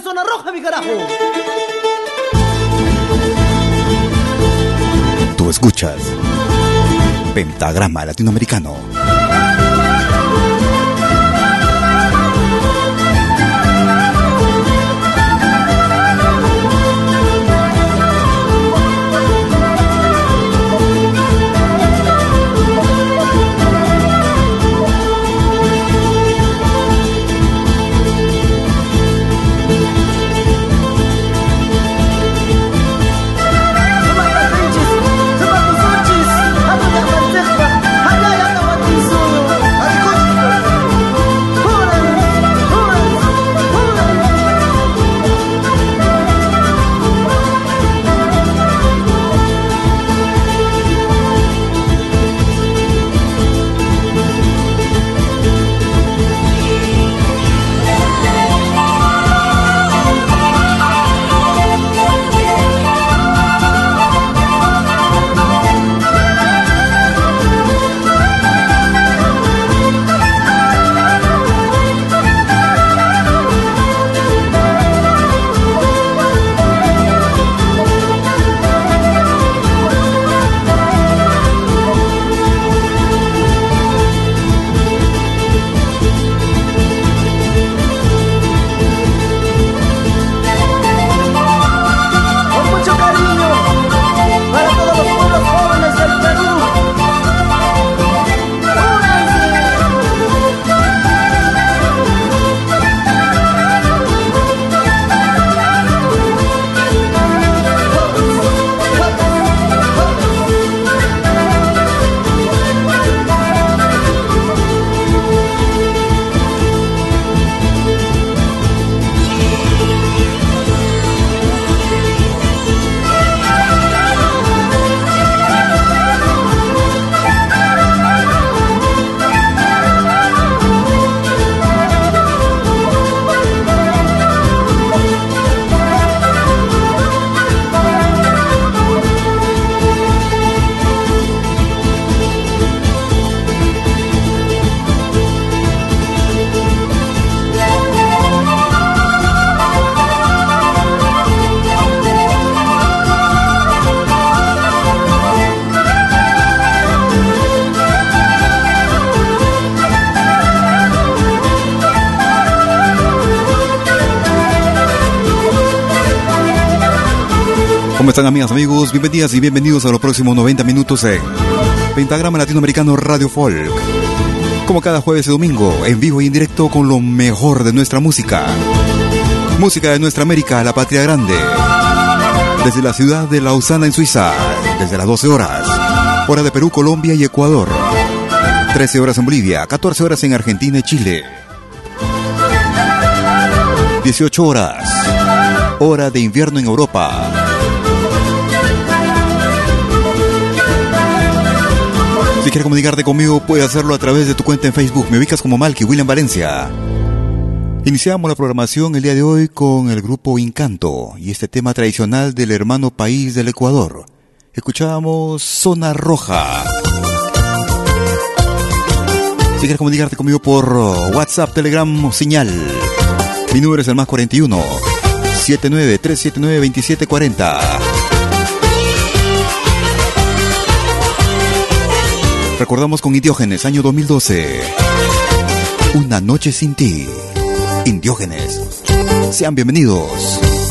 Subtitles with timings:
[0.00, 1.06] Zona roja, mi carajo.
[5.36, 6.00] Tú escuchas
[7.34, 8.76] Pentagrama Latinoamericano.
[168.32, 168.92] Amigas, amigos?
[168.92, 171.20] Bienvenidas y bienvenidos a los próximos 90 minutos en
[171.94, 173.70] Pentagrama Latinoamericano Radio Folk.
[174.66, 178.00] Como cada jueves y domingo, en vivo y en directo con lo mejor de nuestra
[178.00, 178.46] música.
[179.58, 181.34] Música de nuestra América, la patria grande.
[182.64, 184.32] Desde la ciudad de Lausana en Suiza,
[184.80, 185.68] desde las 12 horas.
[186.26, 187.68] Hora de Perú, Colombia y Ecuador.
[188.72, 191.22] 13 horas en Bolivia, 14 horas en Argentina y Chile.
[194.02, 194.88] 18 horas.
[195.80, 197.41] Hora de invierno en Europa.
[202.44, 205.06] Si quieres comunicarte conmigo, puedes hacerlo a través de tu cuenta en Facebook.
[205.10, 206.68] Me ubicas como Malky William Valencia.
[207.84, 212.34] Iniciamos la programación el día de hoy con el grupo Incanto y este tema tradicional
[212.34, 214.06] del hermano país del Ecuador.
[214.54, 216.64] Escuchábamos Zona Roja.
[219.54, 220.68] Si quieres comunicarte conmigo por
[221.14, 222.50] WhatsApp, Telegram o señal,
[223.54, 224.60] mi número es el más 41
[225.44, 227.91] 79 379 2740.
[232.62, 234.60] Recordamos con Indiógenes, año 2012.
[235.94, 237.08] Una noche sin ti.
[237.86, 238.60] Indiógenes.
[239.32, 240.61] Sean bienvenidos.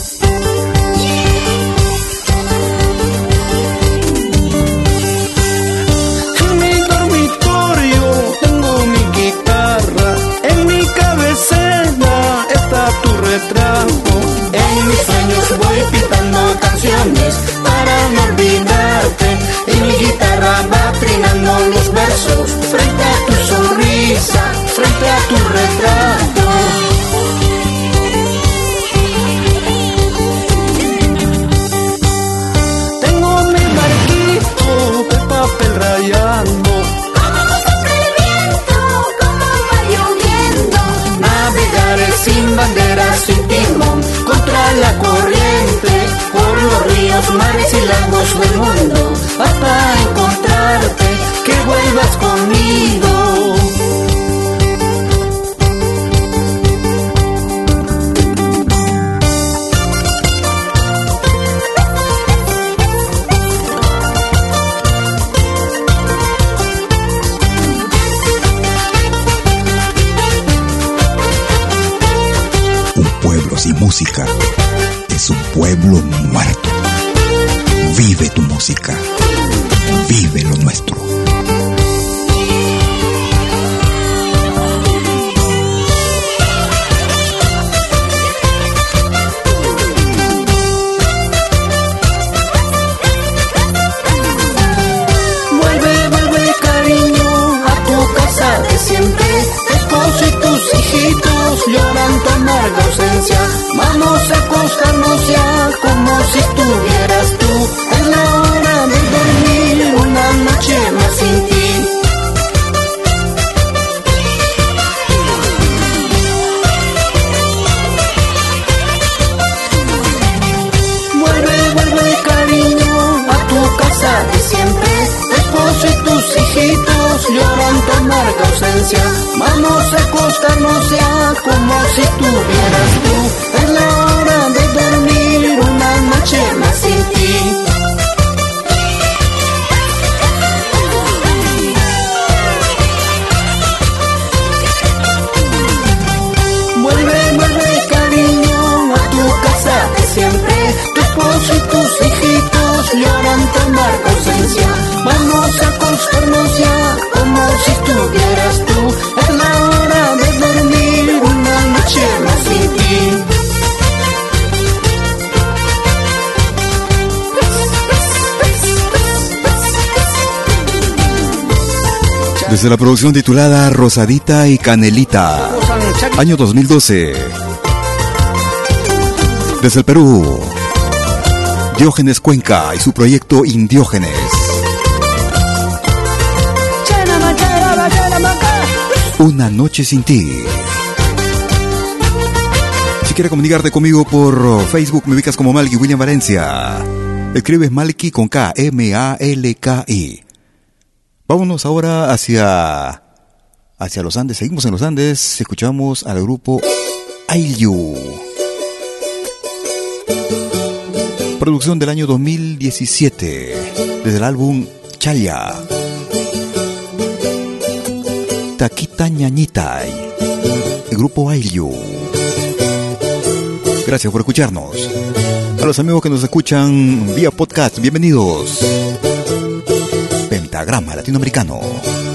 [172.91, 175.49] producción titulada Rosadita y Canelita,
[176.17, 177.13] año 2012.
[179.61, 180.37] Desde el Perú,
[181.77, 184.11] Diógenes Cuenca y su proyecto Indiógenes.
[189.19, 190.29] Una noche sin ti.
[193.07, 196.75] Si quieres comunicarte conmigo por Facebook, me ubicas como Malky William Valencia.
[197.33, 200.30] Escribes Malky con K, M-A-L-K-I.
[201.31, 203.03] Vámonos ahora hacia,
[203.77, 204.35] hacia los Andes.
[204.35, 205.39] Seguimos en los Andes.
[205.39, 206.59] Escuchamos al grupo
[207.29, 207.95] Ayu.
[211.39, 213.55] Producción del año 2017.
[214.03, 214.65] Desde el álbum
[214.97, 215.53] Chaya.
[218.57, 219.85] Taquita ñañita.
[219.85, 221.71] El grupo Ayu.
[223.87, 224.89] Gracias por escucharnos.
[225.61, 228.59] A los amigos que nos escuchan vía podcast, bienvenidos.
[230.61, 232.10] Pentagrama Latinoamericano.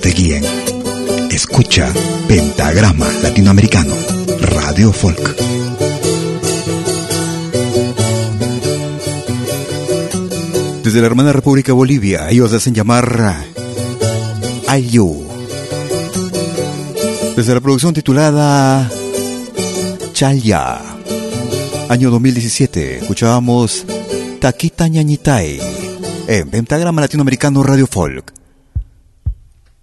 [0.00, 0.44] Te guíen.
[1.30, 1.92] Escucha
[2.28, 3.94] Pentagrama Latinoamericano,
[4.40, 5.36] Radio Folk.
[10.82, 13.44] Desde la hermana República Bolivia, ellos hacen llamar
[14.68, 15.24] Ayu.
[17.36, 18.90] Desde la producción titulada
[20.12, 20.80] Chaya,
[21.88, 23.84] año 2017, escuchábamos
[24.40, 25.60] Taquita Ñañitai
[26.28, 28.41] en Pentagrama Latinoamericano Radio Folk.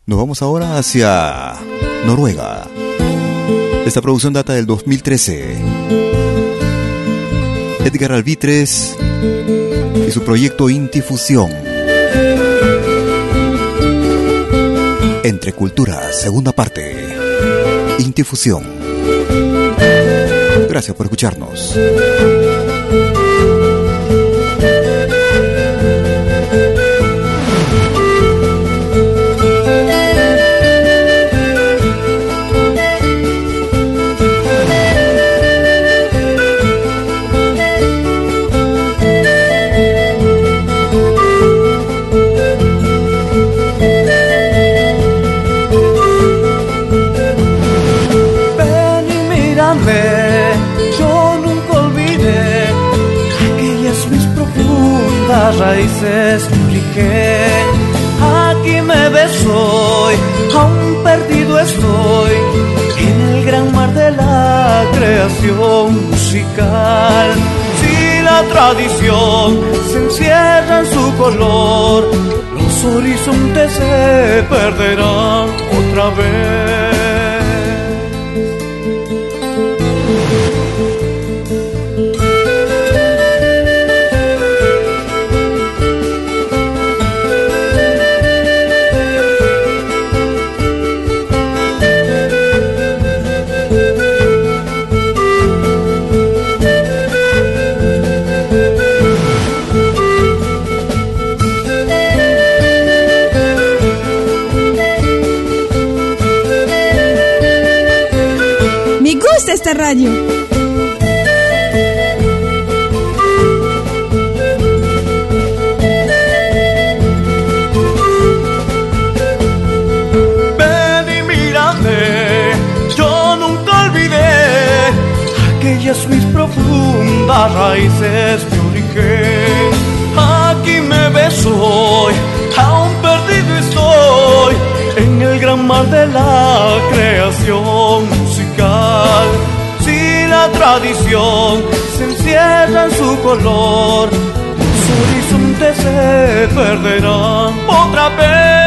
[0.10, 1.54] Nos vamos ahora hacia
[2.08, 2.68] Noruega.
[3.86, 5.56] Esta producción data del 2013.
[7.86, 8.98] Edgar Albitres
[10.08, 11.52] y su proyecto Intifusión.
[15.24, 17.16] Entre Culturas, segunda parte.
[18.00, 18.64] Intifusión.
[20.68, 21.78] Gracias por escucharnos.
[65.00, 67.30] Creación musical.
[67.80, 72.12] Si la tradición se encierra en su color,
[72.58, 75.48] los horizontes se perderán
[75.80, 76.99] otra vez.
[109.70, 110.10] Esta radio.
[125.58, 129.70] Aquellas mis profundas raíces, mi origen.
[130.18, 131.46] Aquí me ves
[132.58, 134.56] aún perdido estoy
[134.98, 138.09] en el gran mar de la creación
[140.60, 141.64] tradición
[141.98, 148.59] se encierra en su color, los horizontes se perderán otra vez.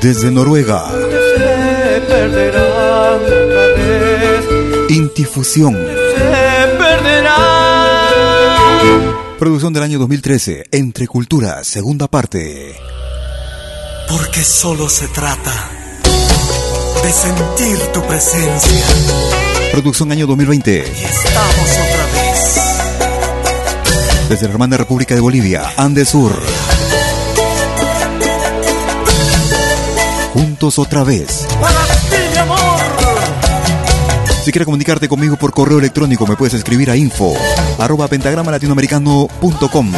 [0.00, 0.88] desde Noruega.
[0.90, 4.44] Se perderán otra vez.
[4.90, 5.74] Intifusión.
[5.74, 7.38] Se perderán.
[9.38, 12.74] Producción del año 2013, Entre Culturas, segunda parte.
[14.08, 15.70] Porque solo se trata
[17.02, 18.84] de sentir tu presencia.
[19.72, 20.76] Producción año 2020.
[20.76, 22.54] Y estamos otra vez.
[24.28, 26.32] Desde la hermana República de Bolivia, Andes Sur.
[30.60, 31.46] otra vez.
[34.42, 37.34] Si quieres comunicarte conmigo por correo electrónico, me puedes escribir a info
[37.78, 39.92] arroba pentagrama latinoamericano.com.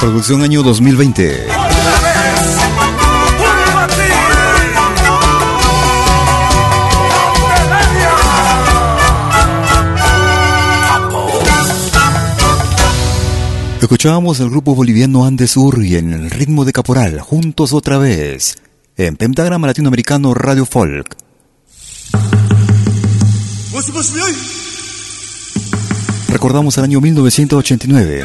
[0.00, 1.46] Producción año 2020.
[14.00, 18.56] Escuchábamos al grupo boliviano Andes Urri en el ritmo de Caporal, juntos otra vez,
[18.96, 21.14] en Pentagrama Latinoamericano Radio Folk.
[26.28, 28.24] Recordamos el año 1989.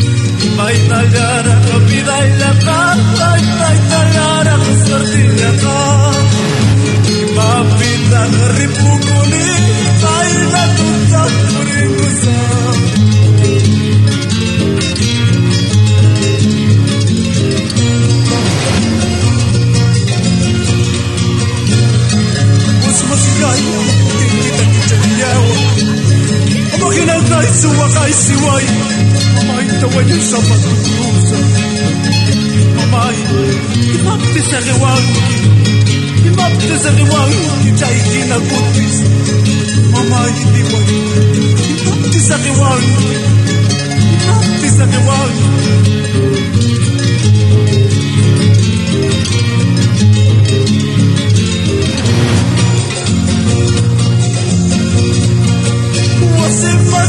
[0.63, 2.81] Μα η ταλιάρα κοπίδα η λεπτά
[3.17, 5.79] Τα ήρθα η ταλιάρα που σορτή λεπτά
[7.15, 8.99] Η παπίδα γρή που
[10.01, 12.39] Τα ήρθα του τσακουρή κουσά
[22.83, 23.75] Πώς μας γάλλει
[25.35, 25.90] από
[26.81, 28.65] Maghintay suwakay siway
[29.37, 31.37] Mamaytawan yung sa pagkutusa
[32.75, 33.17] Mamay
[34.01, 35.07] Imapte sa rewang
[36.25, 38.95] Imapte sa rewang Kitay kinagutis
[39.93, 40.89] Mamay diway
[41.69, 42.85] Imapte sa rewang
[44.01, 45.33] Imapte sa you Imapte sa rewang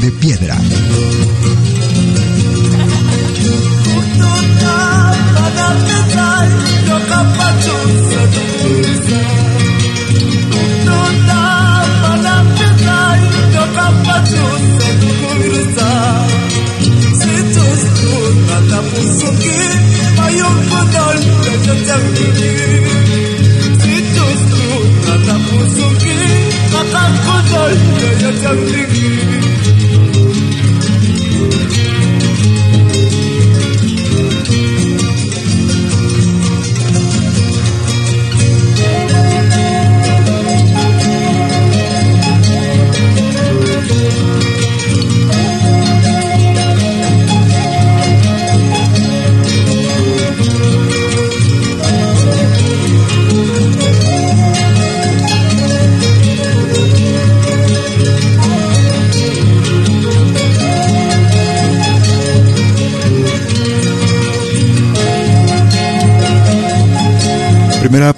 [0.00, 0.56] de piedra.
[28.50, 28.99] Thank you.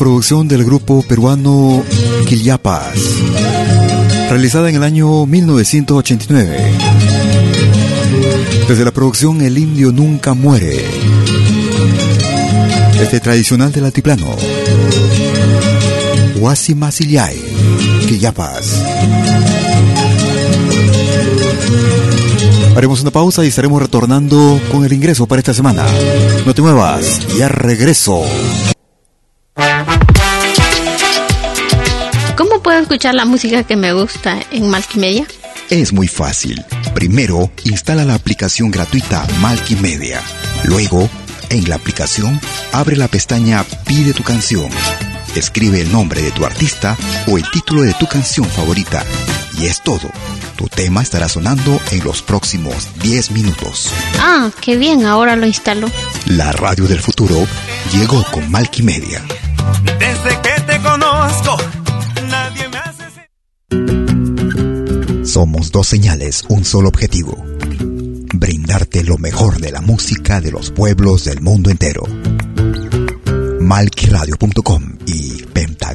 [0.02, 1.84] Producción del grupo peruano
[2.26, 2.98] Quillapas,
[4.28, 6.72] realizada en el año 1989.
[8.66, 10.84] Desde la producción El Indio Nunca Muere.
[13.00, 14.34] Este tradicional del altiplano.
[16.34, 17.36] Huasi Masillay,
[18.08, 18.82] Quillapas.
[22.74, 25.86] Haremos una pausa y estaremos retornando con el ingreso para esta semana.
[26.44, 28.24] No te muevas, ya regreso.
[32.36, 35.26] ¿Cómo puedo escuchar la música que me gusta en Multimedia?
[35.70, 36.64] Es muy fácil.
[36.94, 40.20] Primero, instala la aplicación gratuita Multimedia.
[40.64, 41.08] Luego,
[41.50, 42.40] en la aplicación,
[42.72, 44.70] abre la pestaña Pide tu canción.
[45.34, 49.04] Escribe el nombre de tu artista o el título de tu canción favorita.
[49.62, 50.11] Y es todo.
[50.57, 53.92] Tu tema estará sonando en los próximos 10 minutos.
[54.18, 55.88] Ah, qué bien, ahora lo instalo.
[56.27, 57.46] La radio del futuro
[57.92, 59.22] llegó con Multimedia.
[59.85, 61.57] Desde que te conozco,
[62.29, 63.05] nadie me hace...
[65.25, 67.37] Somos dos señales, un solo objetivo.
[68.35, 72.03] brindarte lo mejor de la música de los pueblos del mundo entero.
[73.61, 75.51] Malquiradio.com y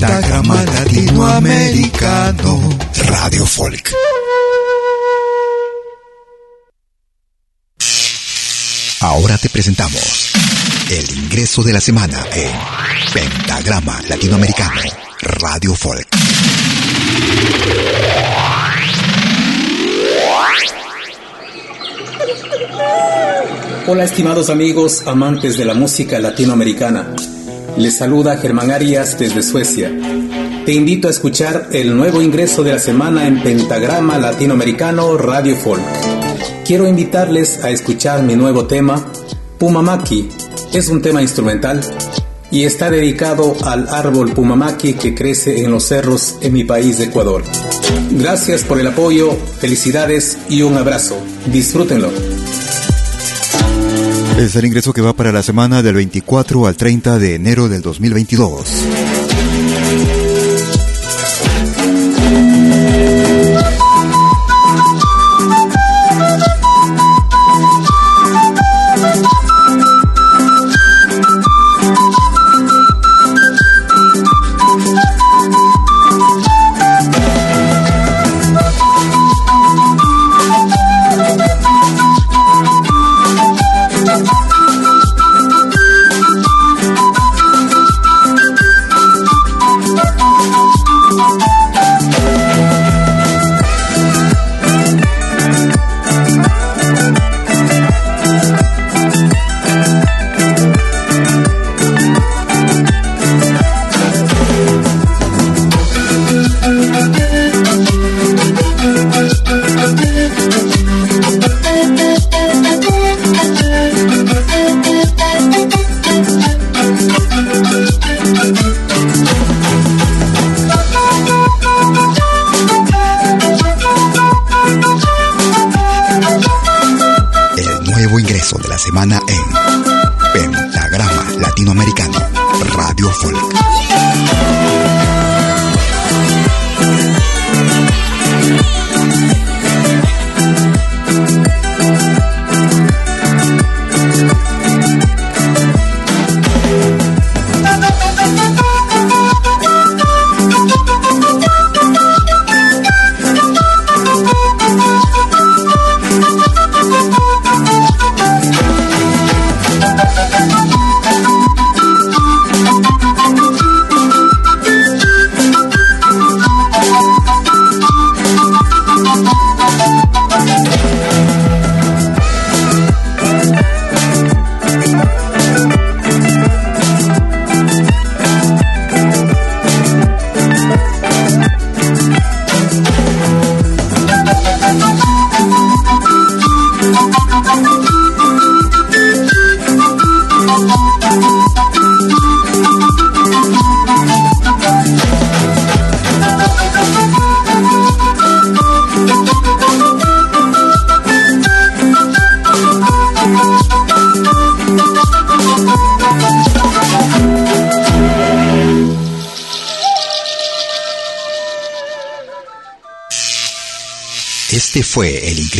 [0.00, 3.92] Pentagrama Latinoamericano Radio Folk.
[9.00, 10.32] Ahora te presentamos
[10.88, 12.50] el ingreso de la semana en
[13.12, 14.80] Pentagrama Latinoamericano
[15.20, 16.08] Radio Folk.
[23.86, 27.14] Hola estimados amigos amantes de la música latinoamericana.
[27.76, 29.90] Les saluda Germán Arias desde Suecia.
[30.66, 35.82] Te invito a escuchar el nuevo ingreso de la semana en Pentagrama Latinoamericano Radio Folk.
[36.64, 39.04] Quiero invitarles a escuchar mi nuevo tema,
[39.58, 40.28] Pumamaki.
[40.72, 41.80] Es un tema instrumental
[42.50, 47.04] y está dedicado al árbol Pumamaki que crece en los cerros en mi país de
[47.04, 47.42] Ecuador.
[48.10, 51.16] Gracias por el apoyo, felicidades y un abrazo.
[51.46, 52.10] Disfrútenlo.
[54.38, 57.82] Es el ingreso que va para la semana del 24 al 30 de enero del
[57.82, 59.09] 2022.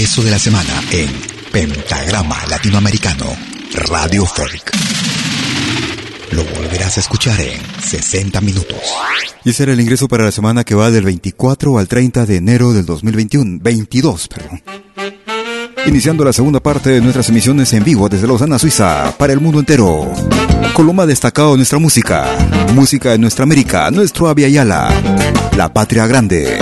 [0.00, 1.10] Ingreso de la semana en
[1.52, 3.26] Pentagrama Latinoamericano,
[3.86, 4.70] Radio Folk.
[6.30, 8.78] Lo volverás a escuchar en 60 minutos.
[9.44, 12.36] Y ese era el ingreso para la semana que va del 24 al 30 de
[12.36, 13.58] enero del 2021.
[13.60, 14.62] 22, perdón.
[15.84, 19.60] Iniciando la segunda parte de nuestras emisiones en vivo desde Lausana, Suiza, para el mundo
[19.60, 20.10] entero.
[20.72, 22.26] Con lo más destacado de nuestra música.
[22.74, 24.88] Música de nuestra América, nuestro Avia Yala.
[25.58, 26.58] La patria grande.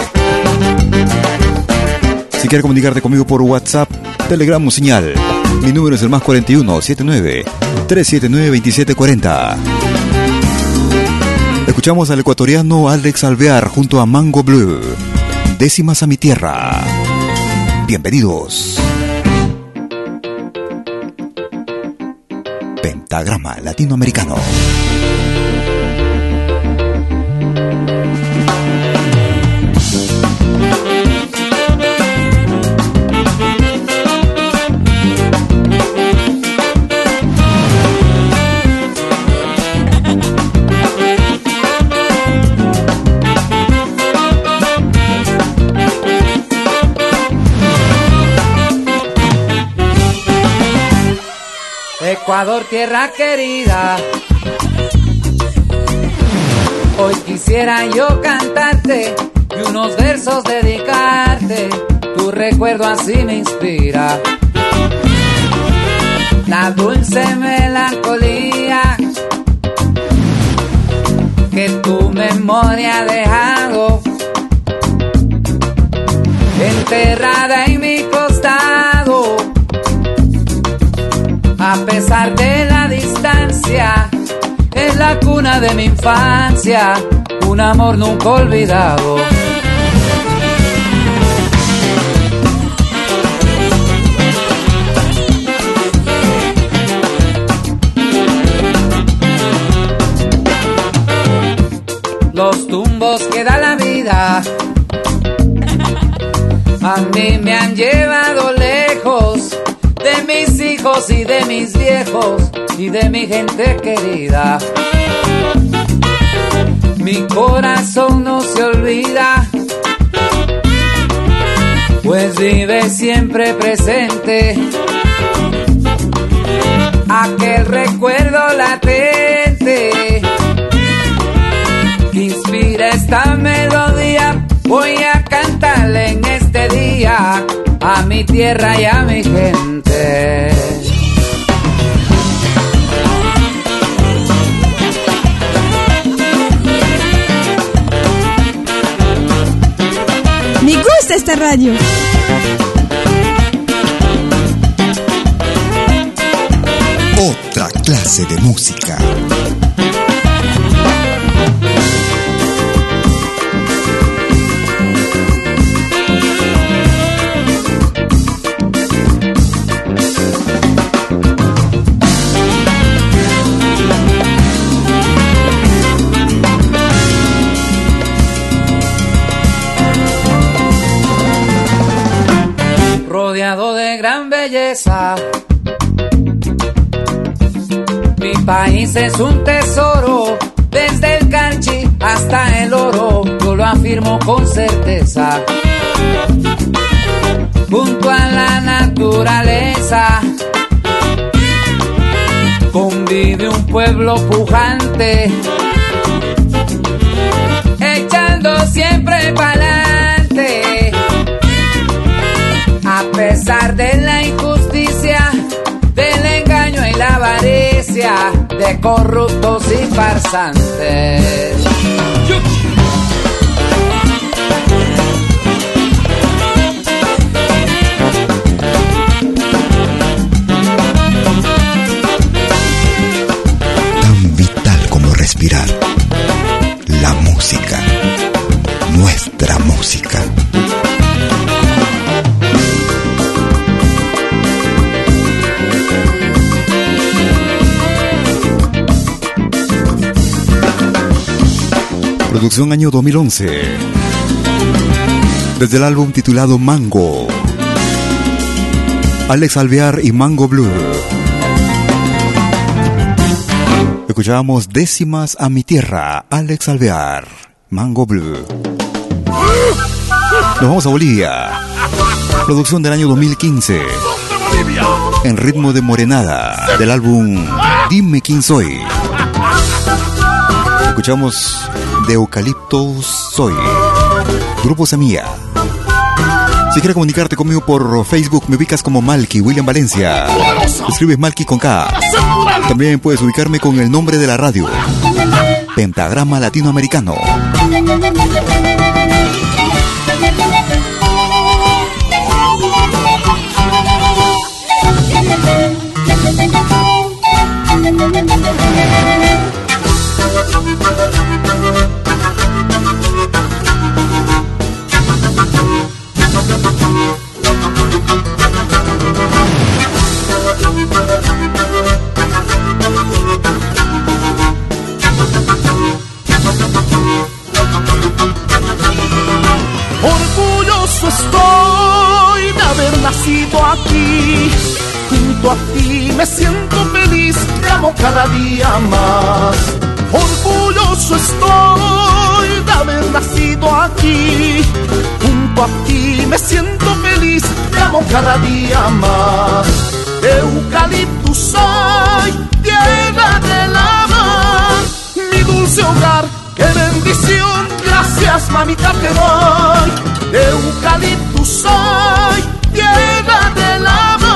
[2.41, 3.91] Si quieres comunicarte conmigo por WhatsApp,
[4.29, 5.13] Telegram o señal,
[5.61, 7.45] mi número es el más 41 79
[7.89, 9.59] 379 2740.
[11.67, 14.81] Escuchamos al ecuatoriano Alex Alvear junto a Mango Blue.
[15.59, 16.81] Décimas a mi tierra.
[17.89, 18.79] Bienvenidos.
[22.81, 24.37] Pentagrama Latinoamericano.
[52.39, 53.97] Tierra querida.
[56.97, 59.13] Hoy quisiera yo cantarte
[59.57, 61.69] y unos versos dedicarte.
[62.17, 64.21] Tu recuerdo así me inspira.
[66.47, 68.97] La dulce melancolía
[71.51, 74.01] que tu memoria ha dejado
[76.61, 78.28] enterrada en mi costado.
[81.71, 84.09] A pesar de la distancia,
[84.75, 86.95] es la cuna de mi infancia,
[87.47, 89.17] un amor nunca olvidado.
[102.33, 104.43] Los tumbos que da la vida
[106.83, 108.58] a mí me han llevado
[110.29, 114.59] mis hijos y de mis viejos y de mi gente querida.
[116.99, 119.47] Mi corazón no se olvida,
[122.05, 124.59] pues vive siempre presente
[127.09, 130.21] aquel recuerdo latente
[132.13, 134.47] que inspira esta melodía.
[134.65, 137.47] Voy a cantarle en este día
[137.81, 140.51] a mi tierra y a mi gente.
[150.65, 151.73] Me gusta esta radio.
[157.21, 158.99] Otra clase de música.
[188.19, 190.39] Mi país es un tesoro,
[190.71, 195.45] desde el canchi hasta el oro, yo lo afirmo con certeza.
[197.71, 200.23] Junto a la naturaleza
[202.73, 205.31] convive un pueblo pujante,
[207.81, 210.91] echando siempre pa'lante,
[212.87, 214.18] a pesar de la
[217.99, 221.57] de corruptos y farsantes.
[234.01, 235.67] Tan vital como respirar.
[237.03, 237.81] La música.
[238.93, 240.21] Nuestra música.
[252.31, 253.47] Producción año 2011.
[255.59, 257.27] Desde el álbum titulado Mango.
[259.29, 260.71] Alex Alvear y Mango Blue.
[264.07, 267.27] Escuchábamos décimas a mi tierra, Alex Alvear,
[267.71, 268.45] Mango Blue.
[270.61, 271.51] Nos vamos a Bolivia.
[272.45, 273.81] Producción del año 2015.
[275.25, 277.47] En ritmo de morenada, del álbum
[277.89, 278.81] Dime quién soy.
[280.89, 281.71] Escuchamos
[282.09, 283.53] de Eucaliptus Soy.
[284.65, 285.27] Grupo Semilla.
[286.73, 290.27] Si quieres comunicarte conmigo por Facebook, me ubicas como Malky William Valencia.
[290.89, 291.87] Escribes Malky con K.
[292.67, 294.67] También puedes ubicarme con el nombre de la radio.
[295.77, 297.15] Pentagrama Latinoamericano.
[335.49, 339.57] Junto a ti me siento feliz, te amo cada día más.
[340.13, 344.63] Orgulloso estoy de haber nacido aquí.
[345.23, 349.67] Junto a ti me siento feliz, te amo cada día más.
[350.23, 352.31] Eucaliptus soy,
[352.63, 354.85] tierra del amor,
[355.33, 356.27] mi dulce hogar,
[356.57, 359.91] qué bendición, gracias mamita te doy.
[360.53, 362.45] Eucaliptus soy,
[362.75, 364.28] tierra del amor,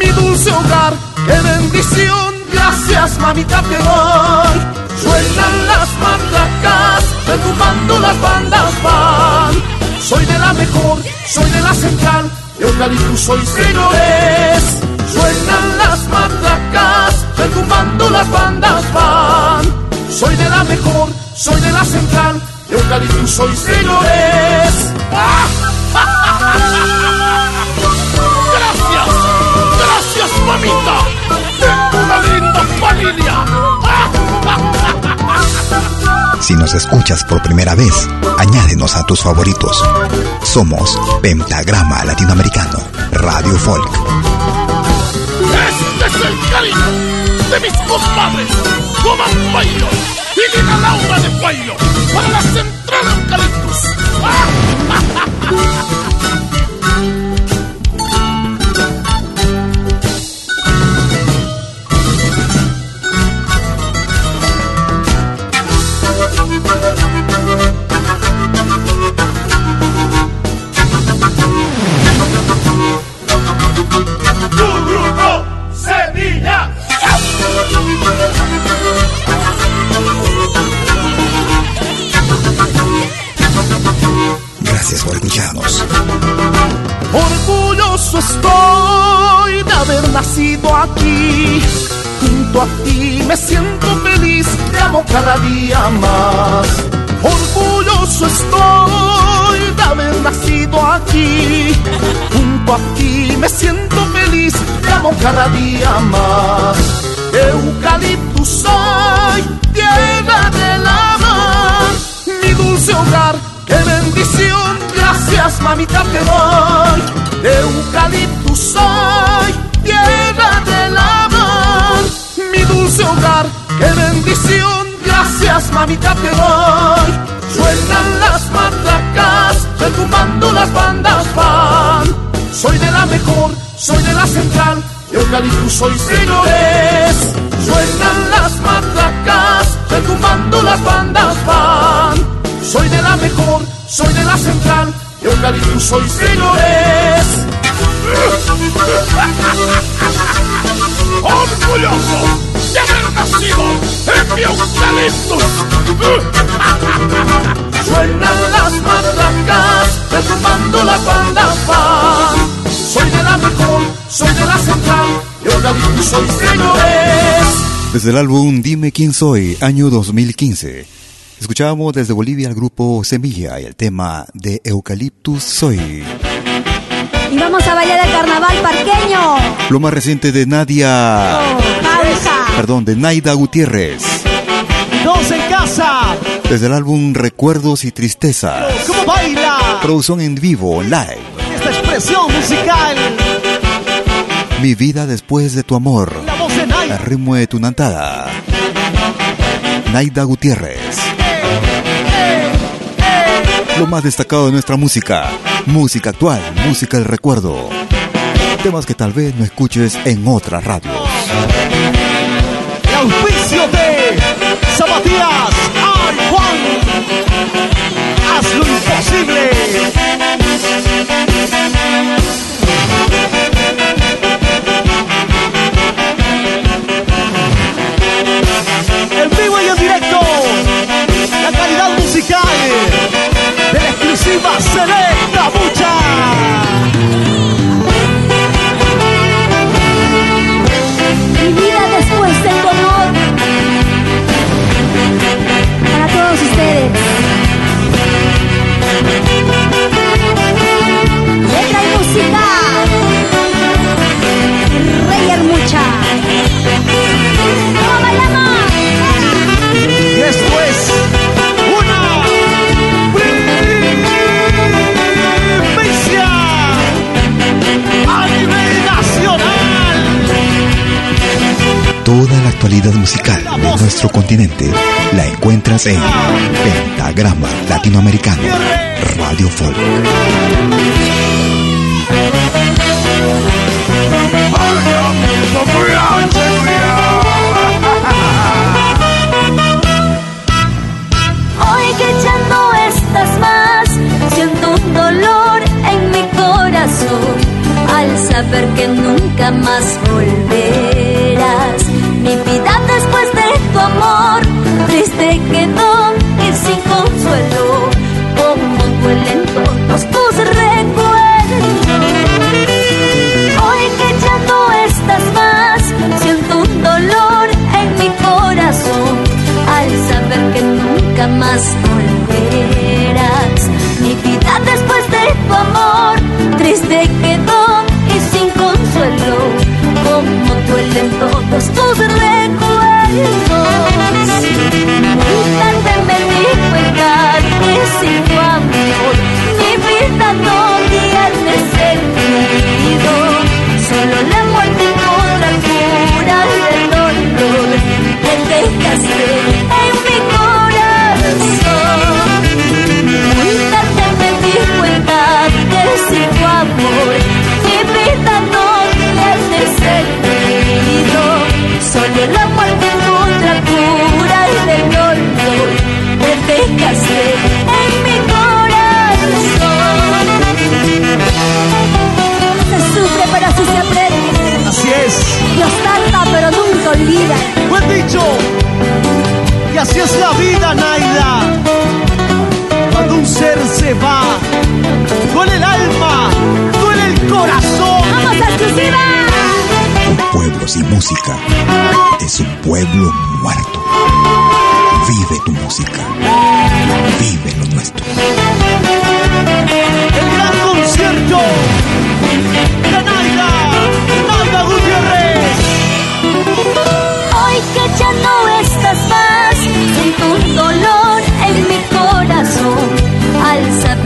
[0.00, 0.92] mi dulce hogar,
[1.26, 4.76] qué bendición, gracias mamita te doy.
[5.02, 9.54] Suenan las maracas, retumbando las bandas van.
[10.00, 14.62] Soy de la mejor, soy de la central, Eucaliptus soy señores.
[15.12, 19.64] Suenan las matracas, retumbando las bandas van.
[20.10, 24.94] Soy de la mejor, soy de la central, Eucaliptus soy señores.
[25.10, 27.02] Gracias,
[30.46, 30.96] mamita.
[31.60, 33.44] Tengo una linda familia.
[36.40, 39.82] Si nos escuchas por primera vez, añádenos a tus favoritos.
[40.42, 42.78] Somos Pentagrama Latinoamericano,
[43.12, 43.90] Radio Folk.
[45.68, 46.90] Este es el cariño
[47.50, 48.48] de mis compadres,
[49.02, 49.88] Tomás Payo
[50.36, 51.74] y Lina Laura de Payo,
[52.14, 53.80] para la central Eucaliptus.
[92.56, 96.66] Junto a me siento feliz, te amo cada día más.
[97.22, 101.76] Orgulloso estoy de haber nacido aquí.
[102.32, 106.78] Junto a ti me siento feliz, te amo cada día más.
[107.34, 109.42] Eucaliptus soy,
[109.74, 111.92] tierra del amor,
[112.42, 113.36] mi dulce hogar,
[113.66, 117.02] qué bendición, gracias mamita te doy.
[117.60, 119.54] Eucaliptus soy,
[119.84, 121.35] tierra del amor,
[122.66, 123.46] dulce hogar,
[123.78, 127.12] qué bendición, gracias mamita te doy.
[127.54, 132.04] Suenan las matracas, retumbando las bandas van.
[132.52, 137.16] Soy de la mejor, soy de la central, eucaliptus soy señores.
[137.64, 142.16] Suenan las matracas, retumbando las bandas van.
[142.62, 147.26] Soy de la mejor, soy de la central, eucaliptus soy señores.
[151.22, 153.64] Orgulloso de haber nacido
[154.14, 155.44] en mi eucaliptus.
[157.86, 162.36] Suenan las matracas, retumbando la banda van.
[162.70, 165.06] Soy de la mejor, soy de la central,
[165.42, 167.92] de eucaliptus soy señores.
[167.94, 170.86] Desde el álbum Dime quién soy, año 2015.
[171.40, 176.04] Escuchábamos desde Bolivia al grupo Semilla y el tema de Eucaliptus Soy.
[177.30, 179.36] Y vamos a bailar el carnaval parqueño.
[179.70, 181.38] Lo más reciente de Nadia.
[181.82, 182.35] Pausa.
[182.56, 184.02] Perdón, de Naida Gutiérrez.
[185.04, 186.16] Dos en casa.
[186.48, 188.72] Desde el álbum Recuerdos y Tristezas.
[188.86, 189.78] ¿Cómo baila?
[189.82, 191.18] Producción en vivo, live.
[191.54, 192.96] Esta expresión musical.
[194.62, 196.22] Mi vida después de tu amor.
[196.24, 196.90] La voz de Nay.
[196.90, 198.30] El ritmo de tu nantada.
[199.92, 200.96] Naida Gutiérrez.
[203.78, 205.28] Lo más destacado de nuestra música.
[205.66, 207.68] Música actual, música del recuerdo.
[208.62, 210.96] Temas que tal vez no escuches en otras radios.
[212.98, 214.16] Auspicio de
[214.74, 216.58] Zapatillas Ay Juan.
[218.30, 219.50] Haz lo imposible.
[229.12, 230.20] En vivo y en directo.
[231.42, 232.40] La calidad musical
[233.72, 236.65] de la exclusiva Selecta Mucha.
[273.96, 274.70] Nuestro continente
[275.14, 275.98] la encuentras en
[276.62, 278.42] Pentagrama Latinoamericano
[279.16, 279.74] Radio Folk.
[291.58, 293.88] Hoy que ya no estás más,
[294.34, 297.36] siento un dolor en mi corazón
[297.96, 300.85] al saber que nunca más volverás.
[377.26, 377.68] Olvida.
[377.68, 378.20] Buen dicho.
[379.72, 381.60] Y así es la vida, Naida.
[382.92, 384.22] Cuando un ser se va,
[385.34, 386.30] duele el alma,
[386.80, 388.02] duele el corazón.
[388.10, 388.98] ¡Vamos a exclusiva!
[390.08, 391.36] Un pueblo sin música
[392.20, 393.12] es un pueblo
[393.42, 393.84] muerto.
[395.08, 396.00] Vive tu música.
[397.20, 398.04] Vive lo nuestro.
[400.18, 401.40] El gran concierto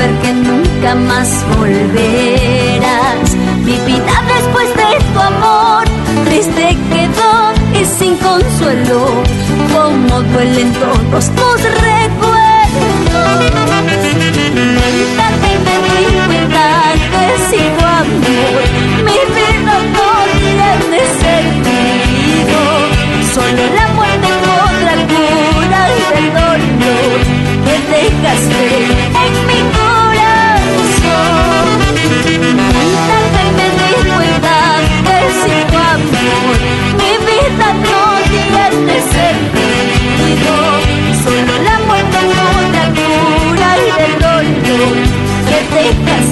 [0.01, 1.28] saber que nunca más
[1.59, 3.34] volverás.
[3.64, 5.84] Mi vida después de tu amor,
[6.24, 9.22] triste quedó y sin consuelo.
[9.72, 12.40] como duelen todos tus recuerdos.
[14.76, 16.64] Cuéntate y me di cuenta
[17.12, 18.62] que tu amor
[19.07, 20.09] mi vida no
[20.40, 22.61] tiene sentido.
[23.34, 26.61] Solo la muerte podrá curar el dolor
[27.64, 28.99] que dejaste
[45.91, 46.29] que dejaste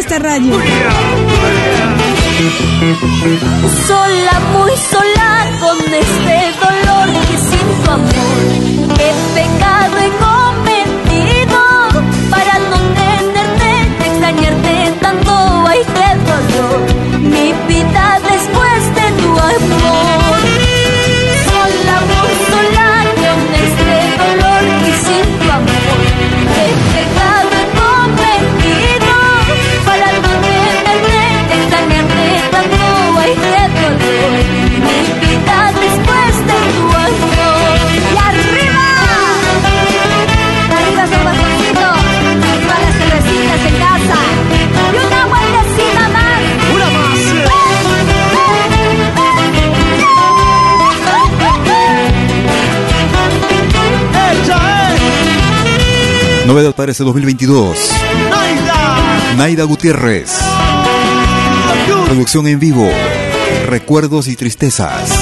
[0.00, 0.54] esta radio.
[3.86, 5.30] Sola, muy sola
[5.60, 8.38] con este dolor que sin tu amor
[8.98, 9.89] he pecado
[56.52, 57.92] 9 de altares 2022.
[58.28, 60.36] Naida, Naida Gutiérrez.
[62.06, 62.90] Producción en vivo.
[63.66, 65.16] Recuerdos y tristezas.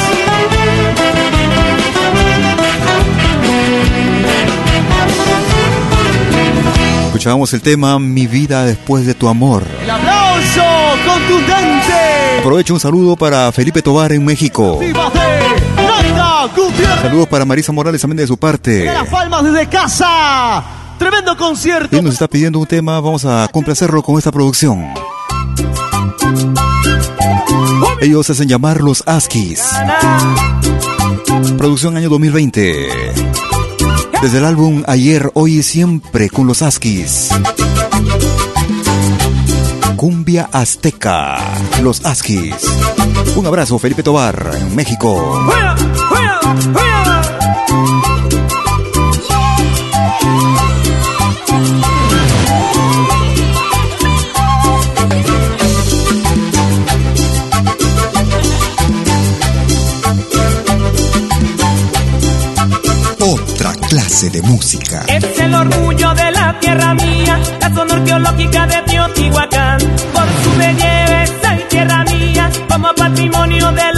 [7.08, 9.64] Escuchábamos el tema Mi vida después de tu amor.
[9.82, 10.62] El aplauso
[11.06, 12.38] contundente.
[12.38, 14.80] Aprovecho un saludo para Felipe Tobar en México.
[17.02, 18.70] Saludos para Marisa Morales también de su parte.
[18.70, 20.77] De las palmas desde casa.
[20.98, 21.96] Tremendo concierto.
[21.96, 24.86] Él nos está pidiendo un tema, vamos a complacerlo con esta producción.
[28.00, 29.64] Ellos hacen llamar los Askis.
[31.56, 32.88] Producción año 2020.
[34.22, 37.30] Desde el álbum Ayer, Hoy y Siempre con los Askis.
[39.96, 41.38] Cumbia Azteca.
[41.82, 42.54] Los Askis.
[43.36, 45.42] Un abrazo, Felipe Tobar, en México.
[45.46, 45.76] ¡Fuera!
[45.76, 46.40] ¡Fuera!
[46.72, 46.87] ¡Fuera!
[64.26, 65.04] De música.
[65.06, 69.78] Es el orgullo de la tierra mía, la zona arqueológica de Teotihuacán.
[70.12, 73.97] Por su belleza y tierra mía, como patrimonio de la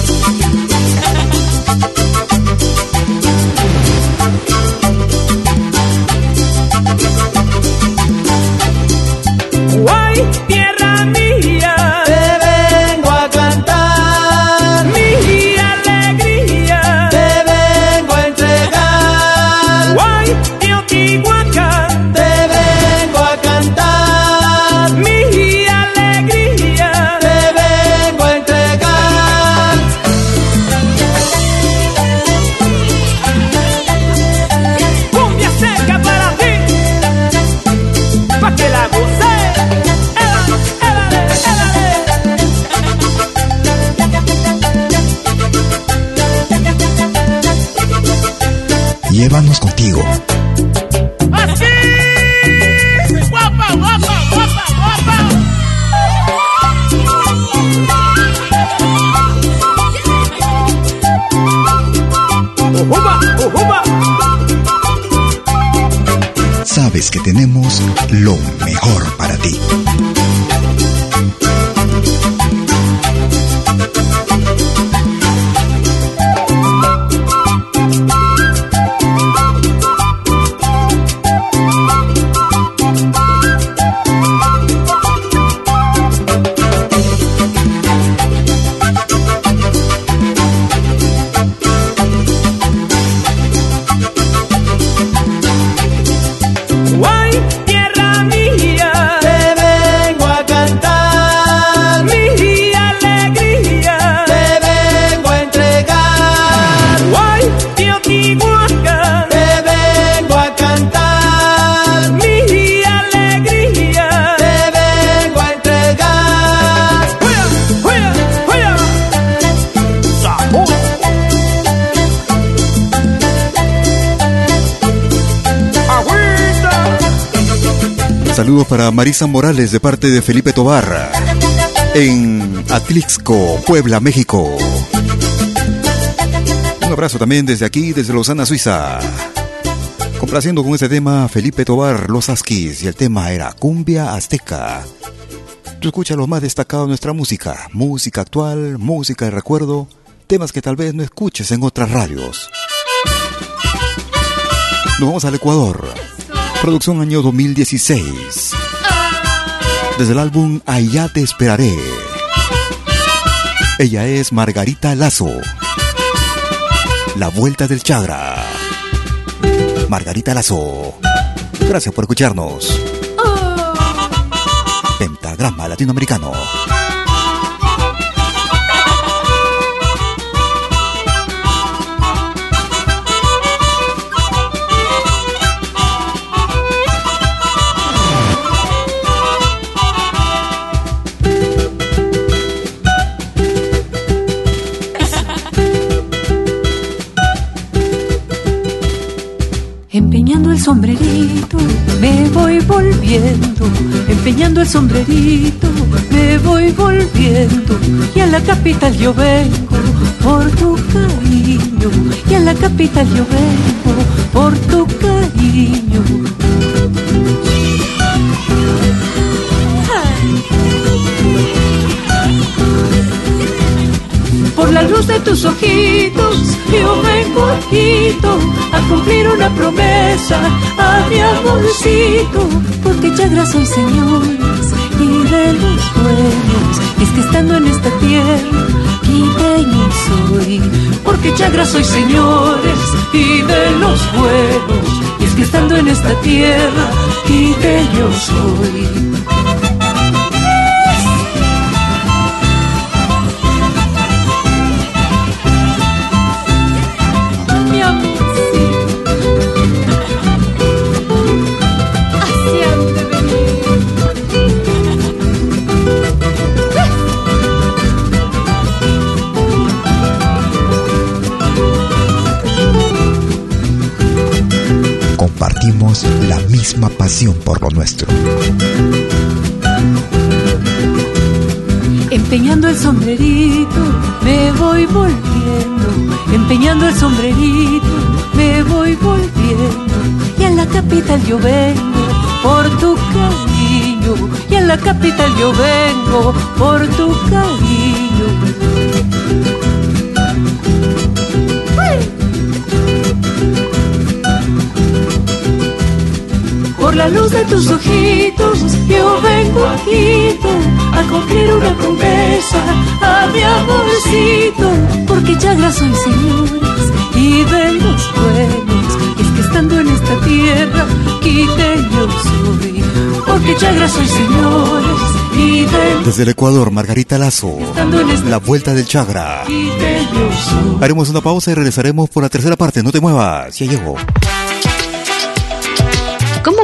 [67.11, 67.81] Que tenemos
[68.11, 68.70] lo mejor
[128.51, 131.09] Saludos para Marisa Morales de parte de Felipe Tobarra
[131.95, 134.57] en Atlixco, Puebla, México.
[136.85, 138.99] Un abrazo también desde aquí, desde Lozana, Suiza.
[140.19, 144.83] Complaciendo con este tema Felipe Tobar, Los Asquis, y el tema era Cumbia Azteca.
[145.79, 149.87] Tú escuchas lo más destacado de nuestra música, música actual, música de recuerdo,
[150.27, 152.49] temas que tal vez no escuches en otras radios.
[154.99, 156.00] Nos vamos al Ecuador.
[156.61, 158.51] Producción año 2016.
[159.97, 161.75] Desde el álbum Allá te esperaré.
[163.79, 165.31] Ella es Margarita Lazo.
[167.15, 168.45] La vuelta del Chagra.
[169.89, 170.99] Margarita Lazo.
[171.67, 172.79] Gracias por escucharnos.
[174.99, 176.31] Pentagrama Latinoamericano.
[200.13, 201.57] Empeñando el sombrerito,
[202.01, 203.65] me voy volviendo.
[204.09, 205.69] Empeñando el sombrerito,
[206.11, 207.79] me voy volviendo.
[208.13, 209.77] Y a la capital yo vengo
[210.21, 211.89] por tu cariño.
[212.29, 214.03] Y a la capital yo vengo
[214.33, 216.03] por tu cariño.
[224.61, 226.37] Por la luz de tus ojitos,
[226.71, 228.15] yo vengo aquí
[228.71, 230.39] a cumplir una promesa
[230.77, 232.47] a mi amorcito.
[232.83, 234.65] Porque chagra soy señores
[234.99, 236.73] y de los buenos.
[237.01, 238.67] Es que estando en esta tierra,
[239.01, 240.61] quiteño soy.
[241.03, 242.81] Porque chagra soy señores
[243.13, 244.87] y de los buenos.
[245.21, 246.85] Y es que estando en esta tierra,
[247.25, 249.10] quiteño soy.
[276.29, 278.07] La misma pasión por lo nuestro.
[282.09, 283.81] Empeñando el sombrerito,
[284.23, 285.87] me voy volviendo.
[286.33, 287.87] Empeñando el sombrerito,
[288.35, 289.95] me voy volviendo.
[290.39, 292.03] Y a la capital yo vengo
[292.41, 294.29] por tu cariño.
[294.49, 297.70] Y a la capital yo vengo por tu cariño.
[306.91, 310.37] Por la luz de tus ojitos, yo vengo aquí
[310.91, 312.57] a cumplir una promesa
[313.01, 314.69] a mi amorcito.
[315.07, 318.97] Porque chagra soy señores y de los buenos.
[319.17, 320.85] Y es que estando en esta tierra,
[321.21, 322.83] quiteño soy.
[323.25, 325.01] Porque chagra soy señores
[325.37, 327.57] y de Desde el Ecuador, Margarita Lazo.
[328.27, 329.45] La vuelta del Chagra.
[330.81, 332.83] Haremos una pausa y regresaremos por la tercera parte.
[332.83, 333.95] No te muevas, ya llego.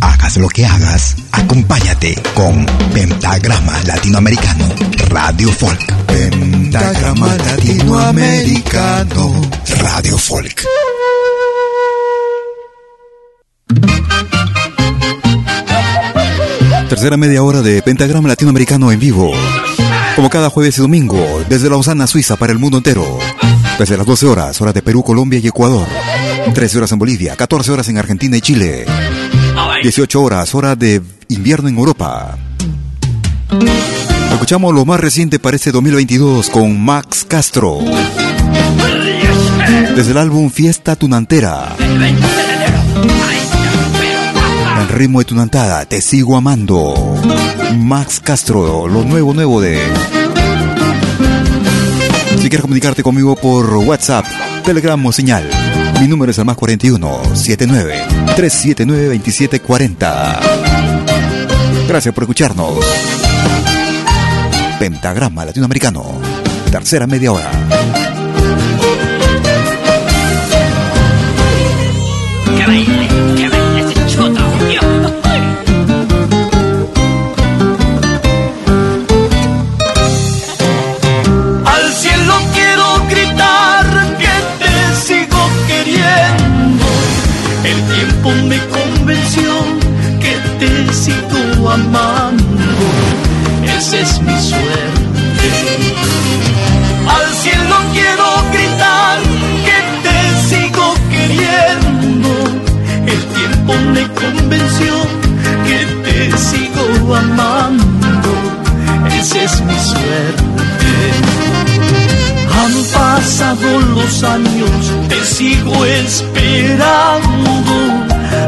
[0.00, 4.66] Hagas lo que hagas, acompáñate con Pentagrama Latinoamericano
[5.08, 5.80] Radio Folk.
[6.06, 9.32] Pentagrama Latinoamericano
[9.80, 10.64] Radio Folk.
[16.88, 19.32] Tercera media hora de Pentagrama Latinoamericano en vivo.
[20.16, 23.18] Como cada jueves y domingo, desde Lausana, Suiza, para el mundo entero.
[23.78, 25.86] Desde las 12 horas, hora de Perú, Colombia y Ecuador.
[26.54, 28.84] 13 horas en Bolivia, 14 horas en Argentina y Chile.
[29.82, 32.36] 18 horas, hora de invierno en Europa.
[34.32, 37.78] Escuchamos lo más reciente para este 2022 con Max Castro.
[39.94, 41.76] Desde el álbum Fiesta Tunantera.
[44.80, 47.16] El ritmo de Tunantada, te sigo amando.
[47.76, 49.80] Max Castro, lo nuevo, nuevo de.
[52.36, 54.24] Si quieres comunicarte conmigo por WhatsApp,
[54.64, 55.48] Telegram o señal,
[56.00, 58.02] mi número es el más 41 79
[58.36, 60.40] 379 2740.
[61.88, 62.74] Gracias por escucharnos.
[64.78, 66.04] Pentagrama Latinoamericano,
[66.70, 67.50] tercera media hora.
[72.56, 72.97] Que
[109.18, 110.44] veces es mi suerte.
[112.58, 114.70] Han pasado los años,
[115.08, 117.72] te sigo esperando.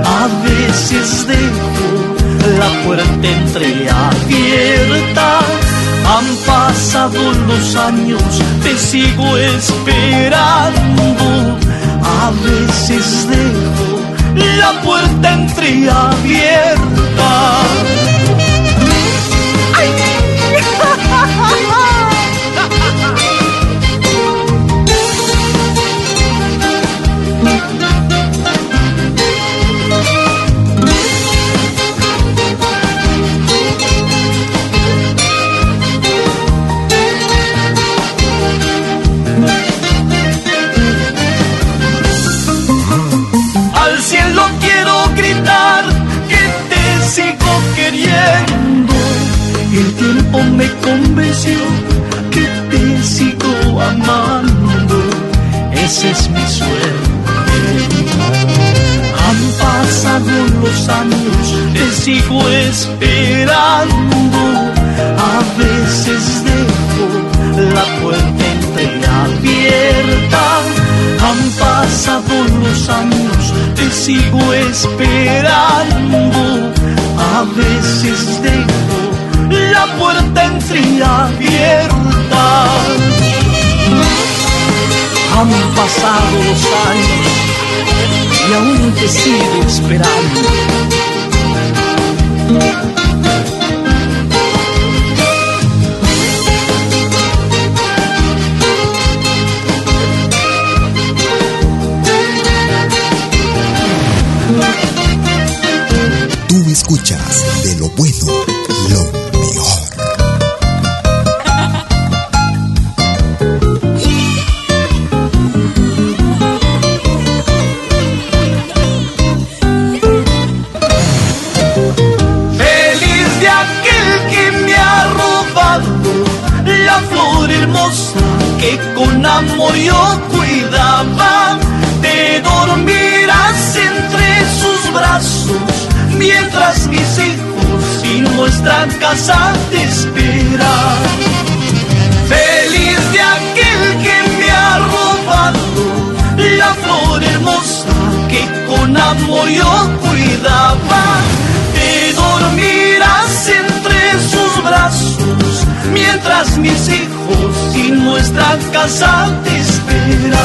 [0.05, 2.15] A veces dejo
[2.59, 5.41] la puerta entreabierta.
[6.15, 8.23] Han pasado los años,
[8.63, 11.59] te sigo esperando.
[12.03, 14.01] A veces dejo
[14.59, 17.90] la puerta entreabierta.
[50.31, 51.59] Tiempo me convenció
[52.31, 54.99] que te sigo amando.
[55.73, 57.11] Ese es mi suerte.
[59.27, 60.31] Han pasado
[60.63, 64.39] los años, te sigo esperando.
[65.19, 67.07] A veces dejo
[67.75, 68.45] la puerta
[68.77, 70.43] entreabierta.
[71.27, 76.21] Han pasado los años, te sigo esperando.
[77.19, 79.10] A veces dejo
[79.71, 81.95] la puerta entreabierta.
[85.37, 87.51] Han pasado los años
[88.49, 90.41] y aún te sigo esperando.
[106.49, 108.27] Tú escuchas de lo bueno,
[108.91, 109.20] lo
[156.21, 160.41] mientras mis hijos y nuestra casa te esperan.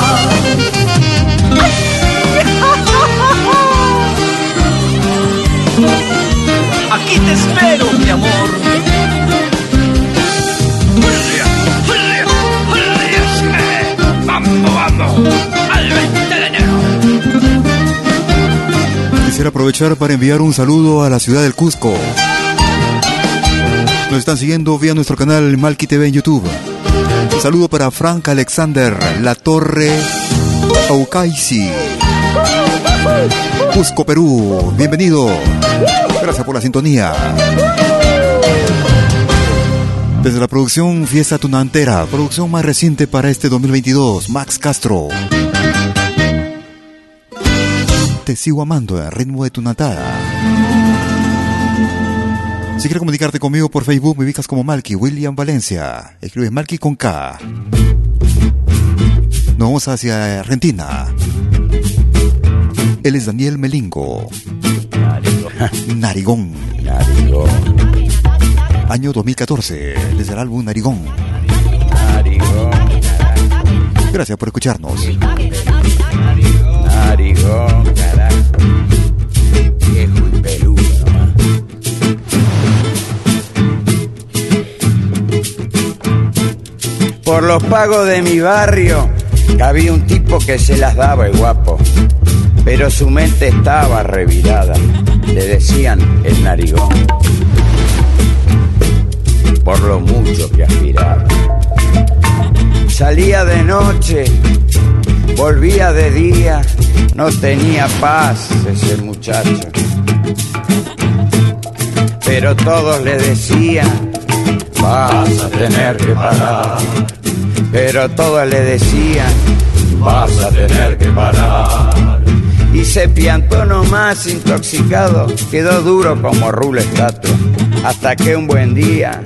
[6.91, 8.49] Aquí te espero, mi amor.
[14.25, 15.29] Vamos, vamos,
[15.71, 16.73] al 20 de enero.
[19.25, 21.93] Quisiera aprovechar para enviar un saludo a la ciudad del Cusco.
[24.09, 26.43] Nos están siguiendo vía nuestro canal Malki TV en YouTube.
[27.41, 29.91] Saludo para Frank Alexander, La Torre
[30.89, 31.69] Aucaisi.
[33.73, 34.73] Cusco, Perú.
[34.77, 35.27] Bienvenido.
[36.21, 37.13] Gracias por la sintonía.
[40.23, 45.09] Desde la producción Fiesta Tunantera, producción más reciente para este 2022, Max Castro.
[48.23, 51.14] Te sigo amando al ritmo de tu natada.
[52.77, 56.17] Si quieres comunicarte conmigo por Facebook, me ubicas como Malky William Valencia.
[56.21, 57.39] Escribes Malky con K.
[59.57, 61.07] Nos vamos hacia Argentina.
[63.03, 64.29] Él es Daniel Melingo.
[65.95, 66.51] Narigón.
[68.89, 70.99] Año 2014, desde el álbum Narigón.
[74.11, 74.99] Gracias por escucharnos.
[76.85, 78.35] Narigón, carajo.
[79.91, 80.74] Viejo
[87.25, 89.09] Por los pagos de mi barrio
[89.59, 91.79] había un tipo que se las daba el guapo,
[92.63, 94.75] pero su mente estaba revirada.
[95.33, 96.93] Le decían el narigón,
[99.63, 101.25] por lo mucho que aspiraba.
[102.89, 104.25] Salía de noche,
[105.35, 106.61] volvía de día,
[107.15, 109.67] no tenía paz ese muchacho.
[112.23, 114.04] Pero todos le decían,
[114.81, 116.77] vas a tener que parar.
[117.71, 119.33] Pero todos le decían,
[119.99, 122.21] vas a tener que parar.
[122.73, 127.31] Y se piantó nomás intoxicado, quedó duro como rulo estatua.
[127.85, 129.21] Hasta que un buen día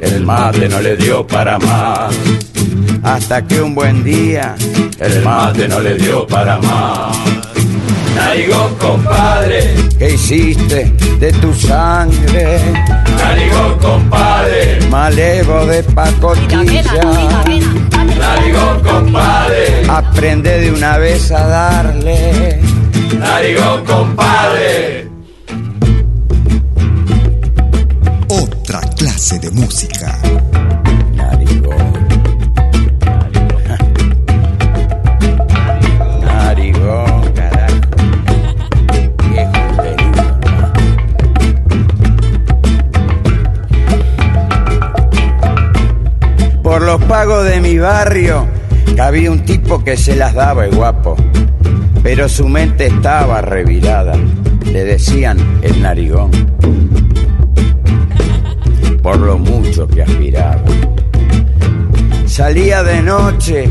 [0.00, 2.14] el mate no le dio para más.
[3.02, 4.54] Hasta que un buen día
[5.00, 7.18] el mate no le dio para más.
[8.78, 9.74] Compadre.
[9.98, 10.84] ¿Qué hiciste
[11.18, 12.60] de tu sangre?
[13.16, 14.78] Narigón, compadre.
[14.90, 16.82] Malevo de pacotilla.
[18.18, 19.82] Narigón, compadre.
[19.88, 22.60] Aprende de una vez a darle.
[23.18, 25.08] Narigón, compadre.
[28.28, 30.18] Otra clase de música.
[47.08, 48.46] Pagos de mi barrio,
[48.98, 51.16] había un tipo que se las daba el guapo,
[52.02, 54.14] pero su mente estaba revirada.
[54.70, 56.30] Le decían el narigón,
[59.02, 60.62] por lo mucho que aspiraba.
[62.26, 63.68] Salía de noche,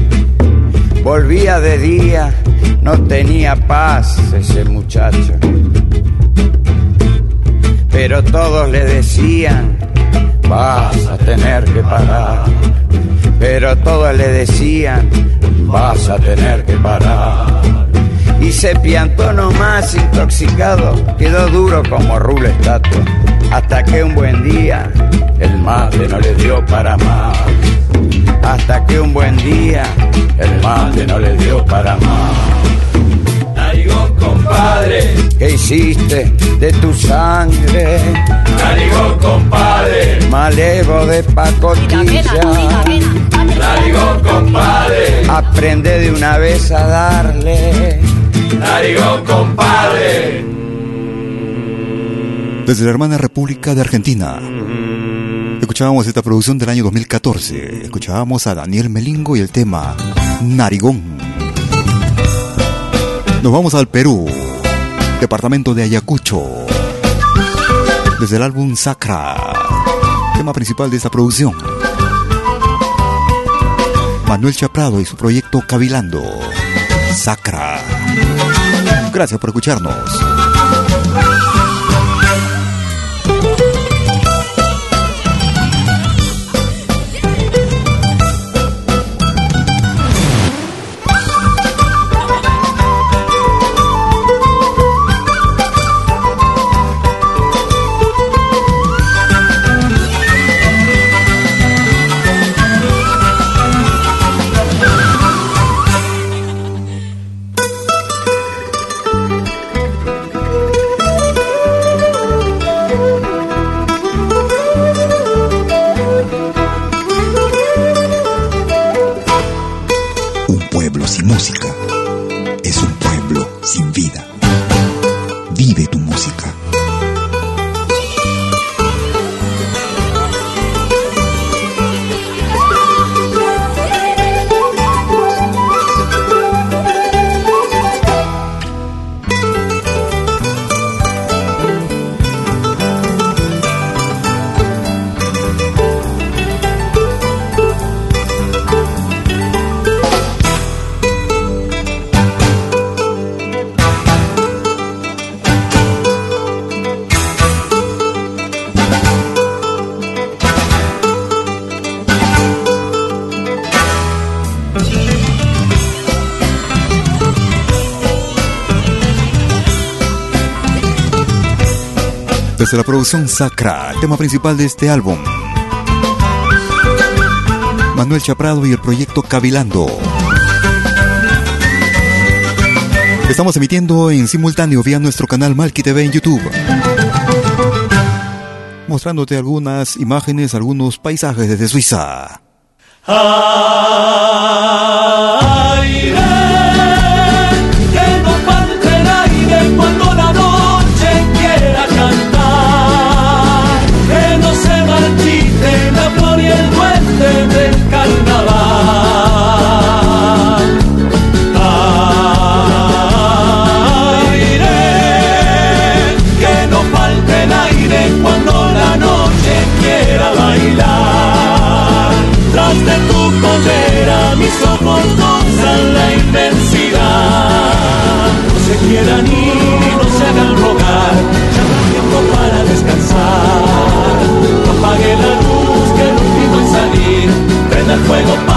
[1.04, 2.34] volvía de día,
[2.82, 5.34] no tenía paz ese muchacho.
[7.92, 9.78] Pero todos le decían,
[10.48, 12.46] vas a tener que parar.
[13.40, 15.10] Pero todos le decían,
[15.66, 17.64] vas a tener que parar.
[18.40, 22.50] Y se piantó nomás intoxicado, quedó duro como rulo.
[23.52, 24.92] Hasta que un buen día
[25.40, 27.38] el mate no le dio para más.
[28.42, 29.84] Hasta que un buen día
[30.38, 32.54] el mate no le dio para más.
[34.24, 35.16] Narigón, compadre.
[35.38, 38.00] ¿Qué hiciste de tu sangre?
[38.58, 40.20] Narigón, compadre.
[40.30, 42.24] Malevo de pacotilla.
[43.60, 45.26] Narigón, compadre.
[45.30, 48.00] Aprende de una vez a darle.
[48.60, 50.46] Narigón, compadre.
[52.66, 54.40] Desde la hermana República de Argentina.
[55.60, 57.84] Escuchábamos esta producción del año 2014.
[57.84, 59.96] Escuchábamos a Daniel Melingo y el tema
[60.42, 61.33] Narigón.
[63.44, 64.26] Nos vamos al Perú,
[65.20, 66.42] departamento de Ayacucho.
[68.18, 69.36] Desde el álbum Sacra,
[70.34, 71.54] tema principal de esta producción.
[74.30, 76.24] Manuel Chaprado y su proyecto Cavilando.
[77.14, 77.82] Sacra.
[79.12, 80.33] Gracias por escucharnos.
[172.74, 175.16] La producción Sacra, tema principal de este álbum.
[177.96, 179.86] Manuel Chaprado y el proyecto Cavilando.
[183.30, 186.42] Estamos emitiendo en simultáneo vía nuestro canal Malki TV en YouTube.
[188.88, 192.42] Mostrándote algunas imágenes, algunos paisajes desde Suiza.
[193.06, 194.83] Aire,
[238.10, 238.53] 为我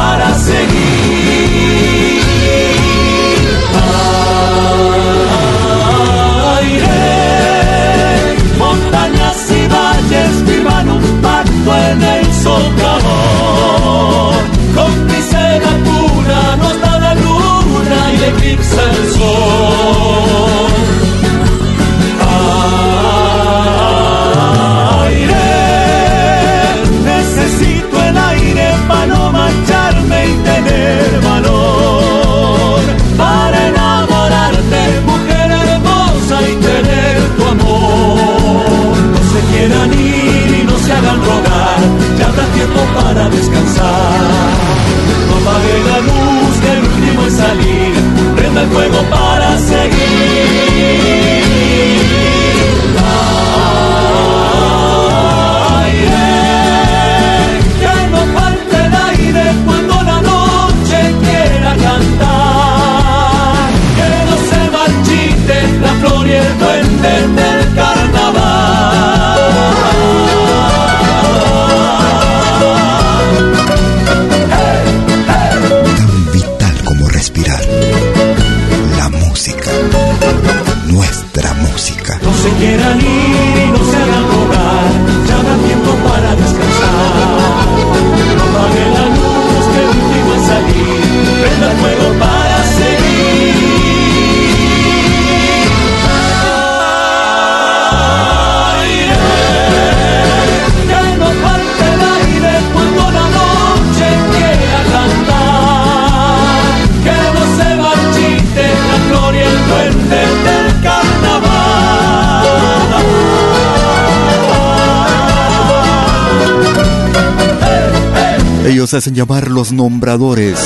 [118.77, 120.59] Ellos hacen llamar los nombradores.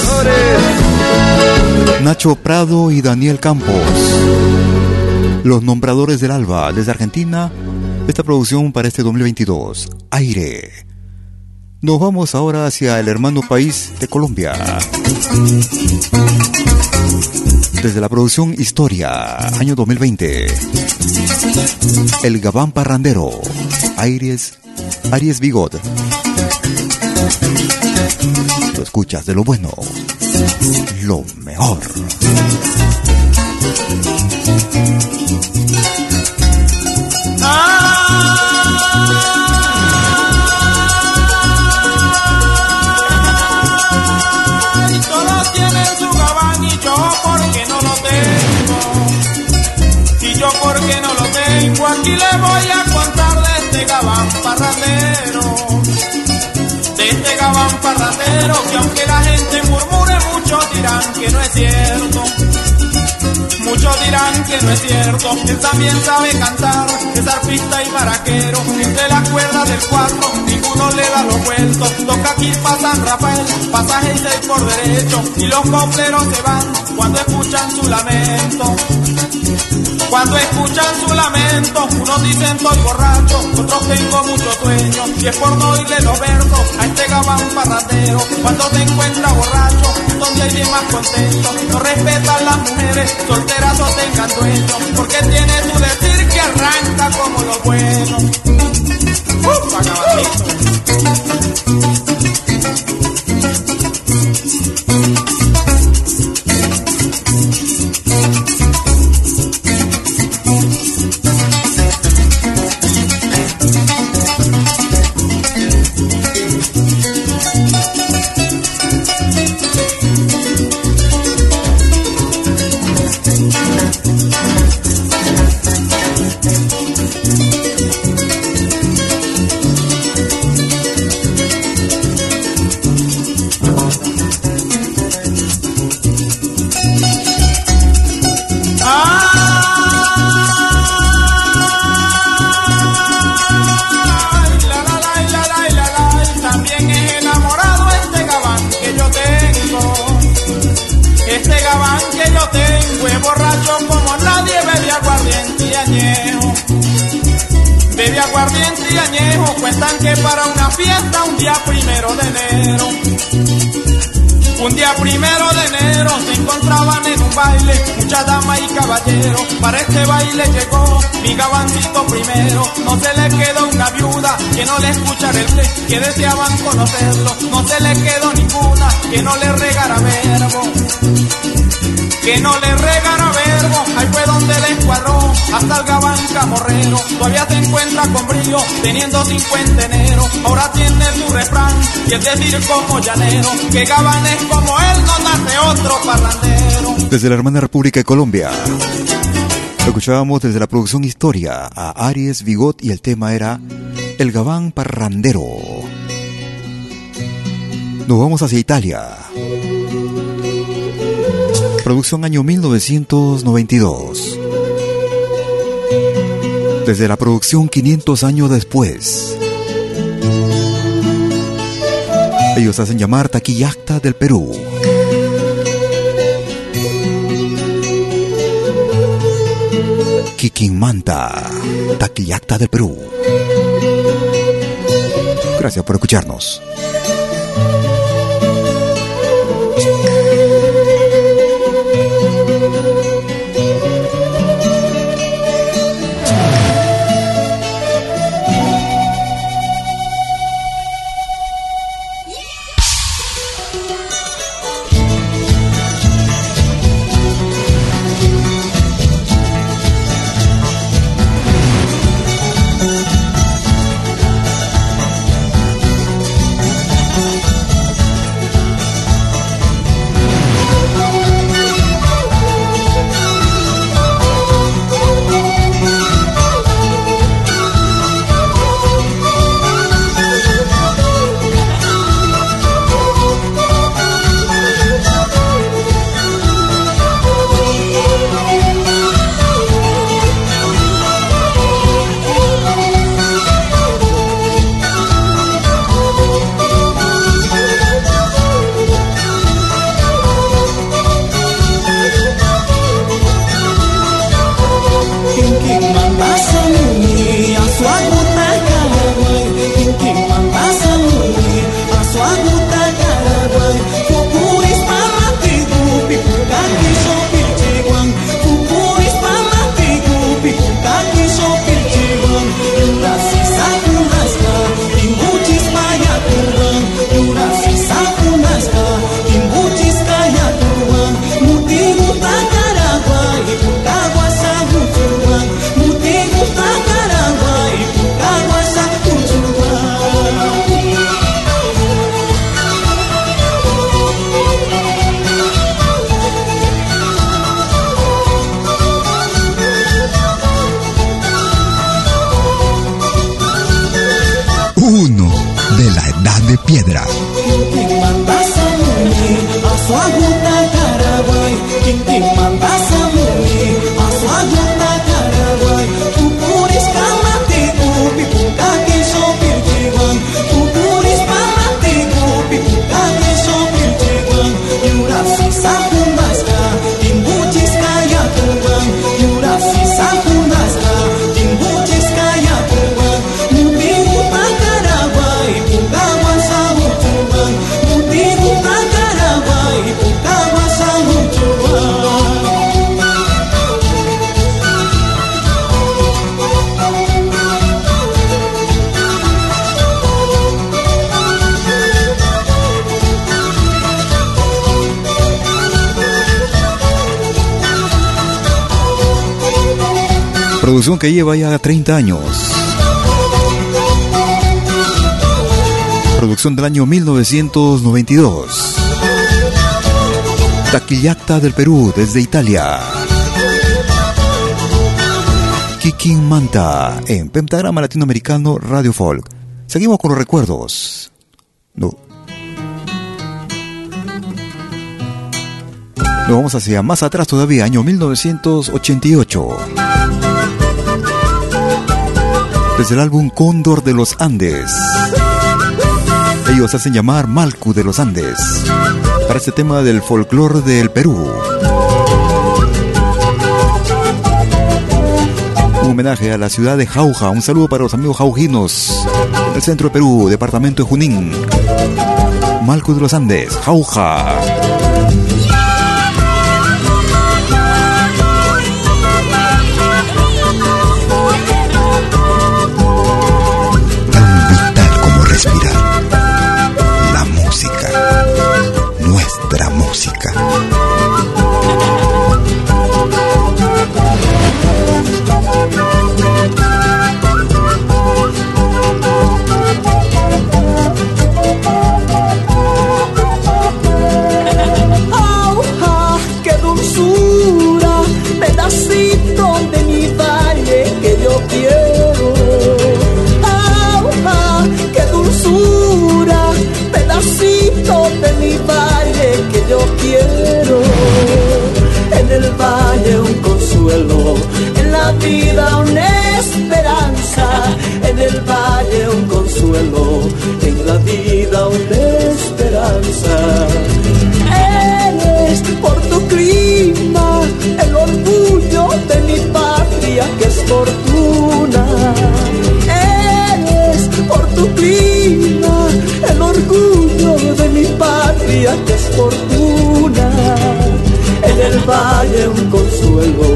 [2.02, 3.72] Nacho Prado y Daniel Campos.
[5.44, 7.52] Los nombradores del Alba, desde Argentina,
[8.08, 9.90] esta producción para este 2022.
[10.10, 10.72] Aire.
[11.82, 14.54] Nos vamos ahora hacia el hermano país de Colombia.
[17.80, 20.46] Desde la producción Historia, año 2020.
[22.24, 23.30] El Gabán Parrandero.
[23.98, 24.54] Aries,
[25.12, 25.80] Aries Bigot.
[28.76, 29.70] Lo escuchas de lo bueno,
[31.02, 31.80] lo mejor.
[58.40, 62.24] Parrandero que aunque la gente murmure, muchos dirán que no es cierto.
[63.64, 69.08] Muchos dirán que no es cierto, él también sabe cantar, es arpista y maraquero, entre
[69.08, 74.12] las cuerdas del cuatro, ninguno le da los vueltos, toca aquí pa' San Rafael, pasaje
[74.14, 78.76] y seis por derecho, y los copleros se van cuando escuchan su lamento.
[80.08, 81.39] Cuando escuchan su lamento,
[81.78, 86.60] unos dicen estoy borracho, otros tengo mucho sueño, y es por no oírle los versos
[86.78, 88.18] a este gabán parrandero.
[88.42, 93.86] Cuando te encuentra borracho, donde hay bien más contento, no respetan las mujeres, solteras o
[93.86, 98.16] tengan dueño, porque tiene su decir que arranca como lo bueno.
[99.42, 99.70] ¡Uf,
[169.60, 172.72] Para este baile llegó mi gabancito primero.
[172.84, 177.36] No se le quedó una viuda que no le escuchara el play, que deseaban conocerlo.
[177.52, 180.62] No se le quedó ninguna que no le regara verbo.
[182.24, 183.49] Que no le regara verbo,
[183.96, 186.98] ahí fue donde le encuadró hasta el gabán camorrero.
[187.18, 190.28] Todavía se encuentra con brillo, teniendo 50 enero.
[190.44, 191.74] Ahora tiene su refrán,
[192.08, 196.94] y es decir, como llanero, que gabán es como él, no nace otro parrandero.
[197.10, 198.50] Desde la hermana República de Colombia.
[199.86, 203.58] Escuchábamos desde la producción Historia a Aries Bigot y el tema era
[204.18, 205.42] El Gabán Parrandero.
[208.06, 209.16] Nos vamos hacia Italia.
[211.90, 214.38] Producción año 1992.
[216.86, 219.36] Desde la producción 500 años después.
[222.56, 224.52] Ellos hacen llamar Taquillacta del Perú.
[230.36, 231.50] Kikinmanta,
[231.98, 232.96] Taquillacta del Perú.
[235.58, 236.62] Gracias por escucharnos.
[411.12, 412.20] Lleva ya 30 años.
[416.18, 418.76] Producción del año 1992.
[420.72, 422.78] Taquillacta del Perú desde Italia.
[425.80, 429.26] Kikin Manta en Pentagrama Latinoamericano Radio Folk.
[429.66, 431.10] Seguimos con los recuerdos.
[431.74, 431.90] No.
[436.28, 439.48] Nos vamos hacia más atrás todavía, año 1988.
[442.80, 444.72] Desde el álbum Cóndor de los Andes.
[446.50, 448.38] Ellos hacen llamar Malcu de los Andes.
[449.26, 451.30] Para este tema del folclore del Perú.
[455.82, 457.28] Un homenaje a la ciudad de Jauja.
[457.28, 459.06] Un saludo para los amigos jaujinos.
[459.50, 461.32] En el centro de Perú, departamento de Junín.
[462.64, 464.40] Malcu de los Andes, Jauja.
[475.42, 476.02] Respirar.
[477.14, 478.26] La música,
[479.00, 480.49] nuestra música.
[519.80, 521.96] En la vida una
[522.32, 523.36] esperanza.
[525.08, 527.42] Eres por tu clima
[527.82, 531.86] el orgullo de mi patria que es fortuna.
[532.84, 535.88] Eres por tu clima
[536.30, 540.30] el orgullo de mi patria que es fortuna.
[541.42, 543.48] En el valle un consuelo,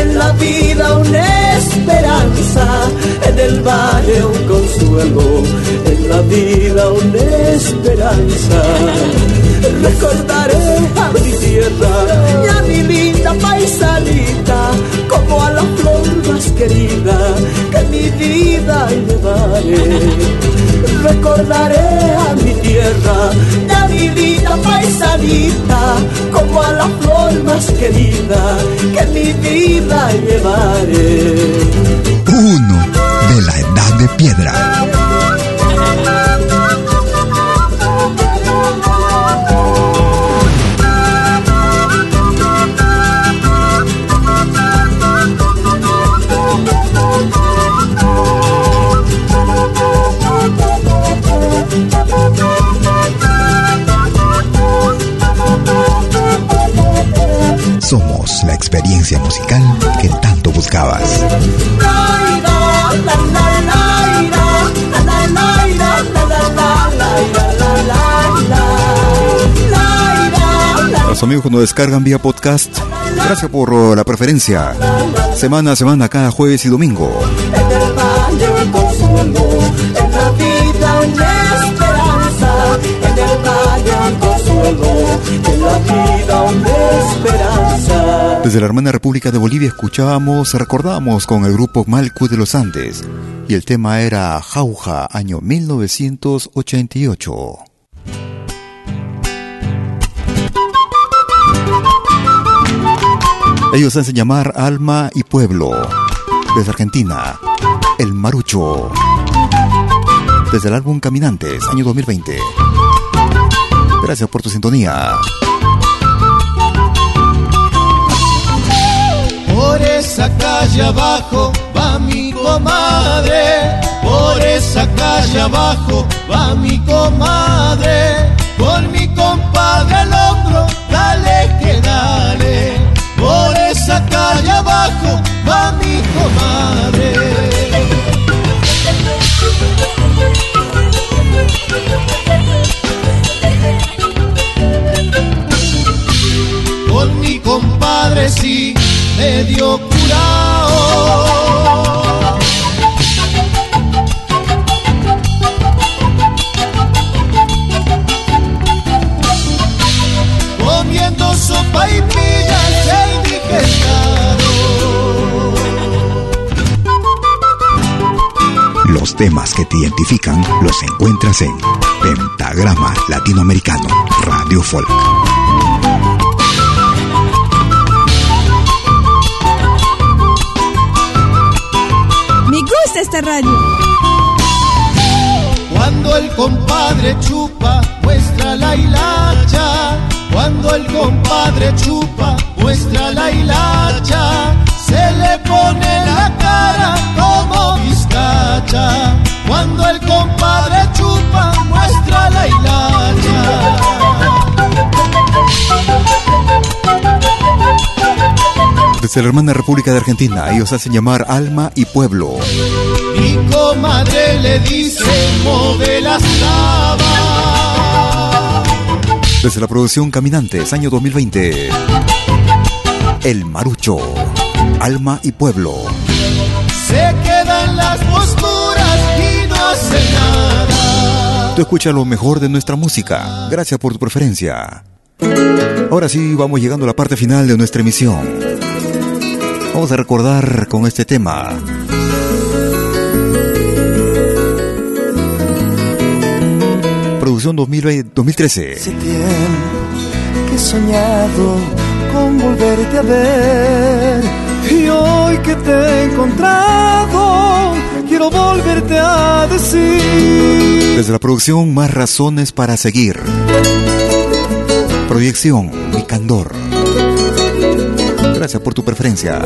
[0.00, 2.64] en la vida una esperanza.
[3.28, 5.42] En el valle un consuelo,
[5.84, 7.18] en la vida una
[7.58, 8.62] esperanza.
[9.82, 11.94] Recordaré a mi tierra
[12.44, 14.65] y a mi linda paisanita
[15.28, 17.18] como a la flor más querida
[17.70, 20.00] que mi vida llevaré.
[21.02, 23.30] Recordaré a mi tierra
[23.74, 25.96] a mi linda paisanita
[26.32, 28.58] como a la flor más querida
[28.94, 31.34] que mi vida llevaré.
[32.28, 32.86] Uno
[33.28, 35.05] de la edad de piedra.
[58.26, 59.62] Somos la experiencia musical
[60.00, 61.22] que tanto buscabas.
[71.08, 72.76] Los amigos que nos descargan vía podcast,
[73.14, 74.74] gracias por la preferencia.
[75.36, 77.10] Semana a semana, cada jueves y domingo.
[88.44, 93.04] Desde la hermana República de Bolivia escuchábamos, recordábamos con el grupo Malcu de los Andes.
[93.48, 97.58] Y el tema era Jauja, año 1988.
[103.74, 105.70] Ellos hacen llamar Alma y Pueblo.
[106.56, 107.38] Desde Argentina,
[107.98, 108.90] el Marucho.
[110.52, 112.38] desde el álbum Caminantes, año 2020.
[114.06, 115.16] Gracias por tu sintonía.
[119.52, 128.92] Por esa calle abajo va mi comadre, por esa calle abajo va mi comadre, con
[128.92, 130.12] mi compadre al
[169.16, 171.56] temas que te identifican los encuentras en
[172.02, 173.86] Pentagrama Latinoamericano
[174.22, 174.88] Radio Folk.
[182.48, 183.58] Me gusta esta radio.
[185.70, 189.98] Cuando el compadre chupa, muestra la hilacha.
[190.30, 194.54] Cuando el compadre chupa, muestra la hilacha.
[194.86, 196.96] Se le pone la cara
[199.46, 203.76] Cuando el compadre chupa, muestra la hilacha.
[209.00, 212.38] Desde la hermana República de Argentina, ellos hacen llamar Alma y Pueblo.
[213.18, 215.04] Mi comadre le dice,
[215.44, 217.06] move la saba.
[219.42, 221.70] Desde la producción Caminantes, año 2020.
[223.22, 223.98] El Marucho,
[224.80, 225.84] Alma y Pueblo.
[226.88, 227.14] Se
[227.74, 231.54] las posturas y no hace nada.
[231.54, 233.48] Tú escuchas lo mejor de nuestra música.
[233.50, 234.84] Gracias por tu preferencia.
[235.90, 238.38] Ahora sí, vamos llegando a la parte final de nuestra emisión.
[239.72, 241.50] Vamos a recordar con este tema.
[247.20, 248.72] Producción 2020 2013.
[248.72, 249.26] Hace tiempo
[250.48, 251.56] que he soñado
[252.16, 254.24] con volverte a ver.
[254.70, 257.74] Y hoy que te he encontrado,
[258.08, 260.96] quiero volverte a decir.
[260.96, 263.20] Desde la producción Más Razones para Seguir.
[265.08, 266.52] Proyección Mi Candor.
[268.34, 269.40] Gracias por tu preferencia.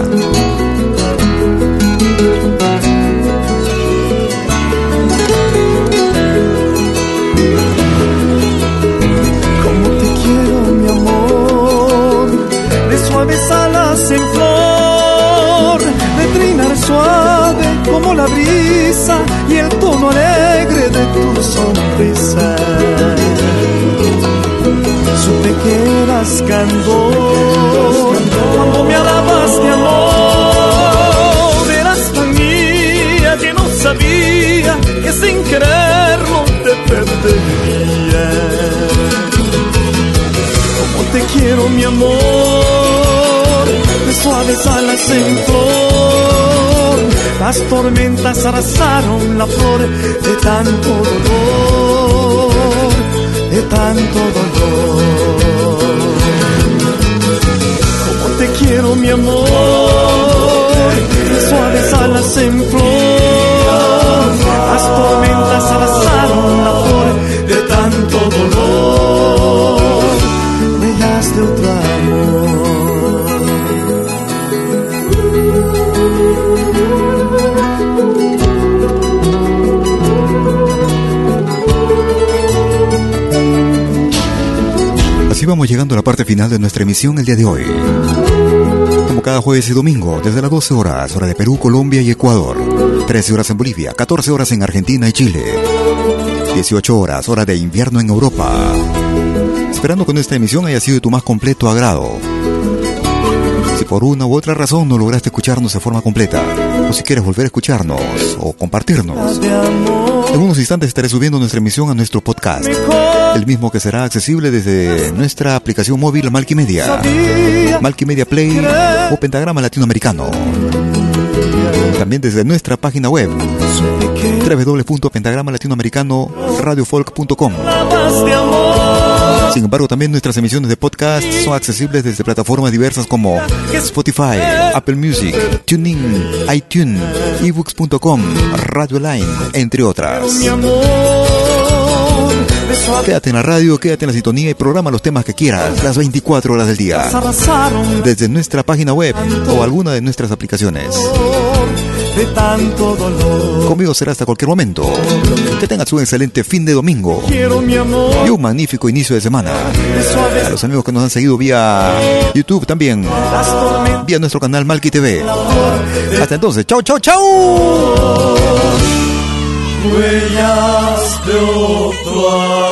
[13.11, 15.81] Suaves alas en flor,
[16.19, 19.17] de trinar suave como la brisa
[19.49, 22.49] y el tono alegre de tu sonrisa.
[25.23, 28.17] Supe que eras candor
[28.55, 34.73] cuando me hablabas de amor, eras tan mía que no sabía
[35.03, 38.27] que sin quererlo te perdería.
[40.79, 42.80] Como te quiero, mi amor,
[44.47, 46.99] de suaves alas en flor.
[47.41, 50.89] Las tormentas arrasaron la flor de tanto
[51.29, 52.53] dolor,
[53.51, 55.79] de tanto dolor.
[58.23, 59.47] Como te quiero, mi amor,
[61.33, 64.31] de suaves alas en flor.
[64.73, 67.00] Las tormentas arrasaron la flor
[85.51, 87.65] vamos llegando a la parte final de nuestra emisión el día de hoy.
[89.09, 93.05] Como cada jueves y domingo, desde las 12 horas, hora de Perú, Colombia y Ecuador.
[93.07, 95.43] 13 horas en Bolivia, 14 horas en Argentina y Chile.
[96.55, 98.73] 18 horas, hora de invierno en Europa.
[99.73, 102.13] Esperando que nuestra emisión haya sido de tu más completo agrado.
[103.77, 106.45] Si por una u otra razón no lograste escucharnos de forma completa,
[106.89, 108.01] o si quieres volver a escucharnos
[108.39, 109.41] o compartirnos,
[110.33, 112.69] en unos instantes estaré subiendo nuestra emisión a nuestro podcast,
[113.35, 117.01] el mismo que será accesible desde nuestra aplicación móvil Malkimedia,
[117.81, 118.61] Malkimedia Play
[119.11, 120.31] o Pentagrama Latinoamericano.
[121.99, 123.31] También desde nuestra página web
[124.49, 126.31] www.pentagramalatinoamericano
[126.61, 127.53] radiofolk.com
[128.25, 129.53] de amor.
[129.53, 133.41] Sin embargo, también nuestras emisiones de podcast son accesibles desde plataformas diversas como
[133.73, 134.39] Spotify,
[134.75, 135.35] Apple Music,
[135.65, 135.99] TuneIn,
[136.55, 137.01] iTunes,
[137.43, 138.23] ebooks.com,
[138.69, 140.41] Radio Line, entre otras.
[143.05, 145.97] Quédate en la radio, quédate en la sintonía y programa los temas que quieras las
[145.97, 147.11] 24 horas del día.
[148.05, 149.15] Desde nuestra página web
[149.49, 150.95] o alguna de nuestras aplicaciones.
[153.67, 154.93] Conmigo será hasta cualquier momento.
[155.61, 158.15] Que tengas un excelente fin de domingo Quiero mi amor.
[158.27, 159.53] y un magnífico inicio de semana.
[160.45, 161.93] A los amigos que nos han seguido vía
[162.35, 163.07] YouTube también,
[164.07, 165.23] vía nuestro canal Malki TV.
[166.21, 168.31] Hasta entonces, chau, chau, chau.
[169.83, 172.71] Huellas de otro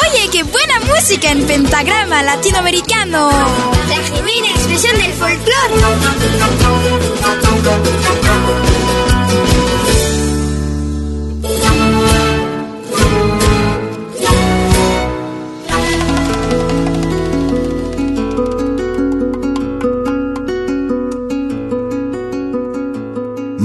[0.00, 3.30] Oye, qué buena música en pentagrama latinoamericano.
[3.88, 5.74] La genuina expresión del folclore.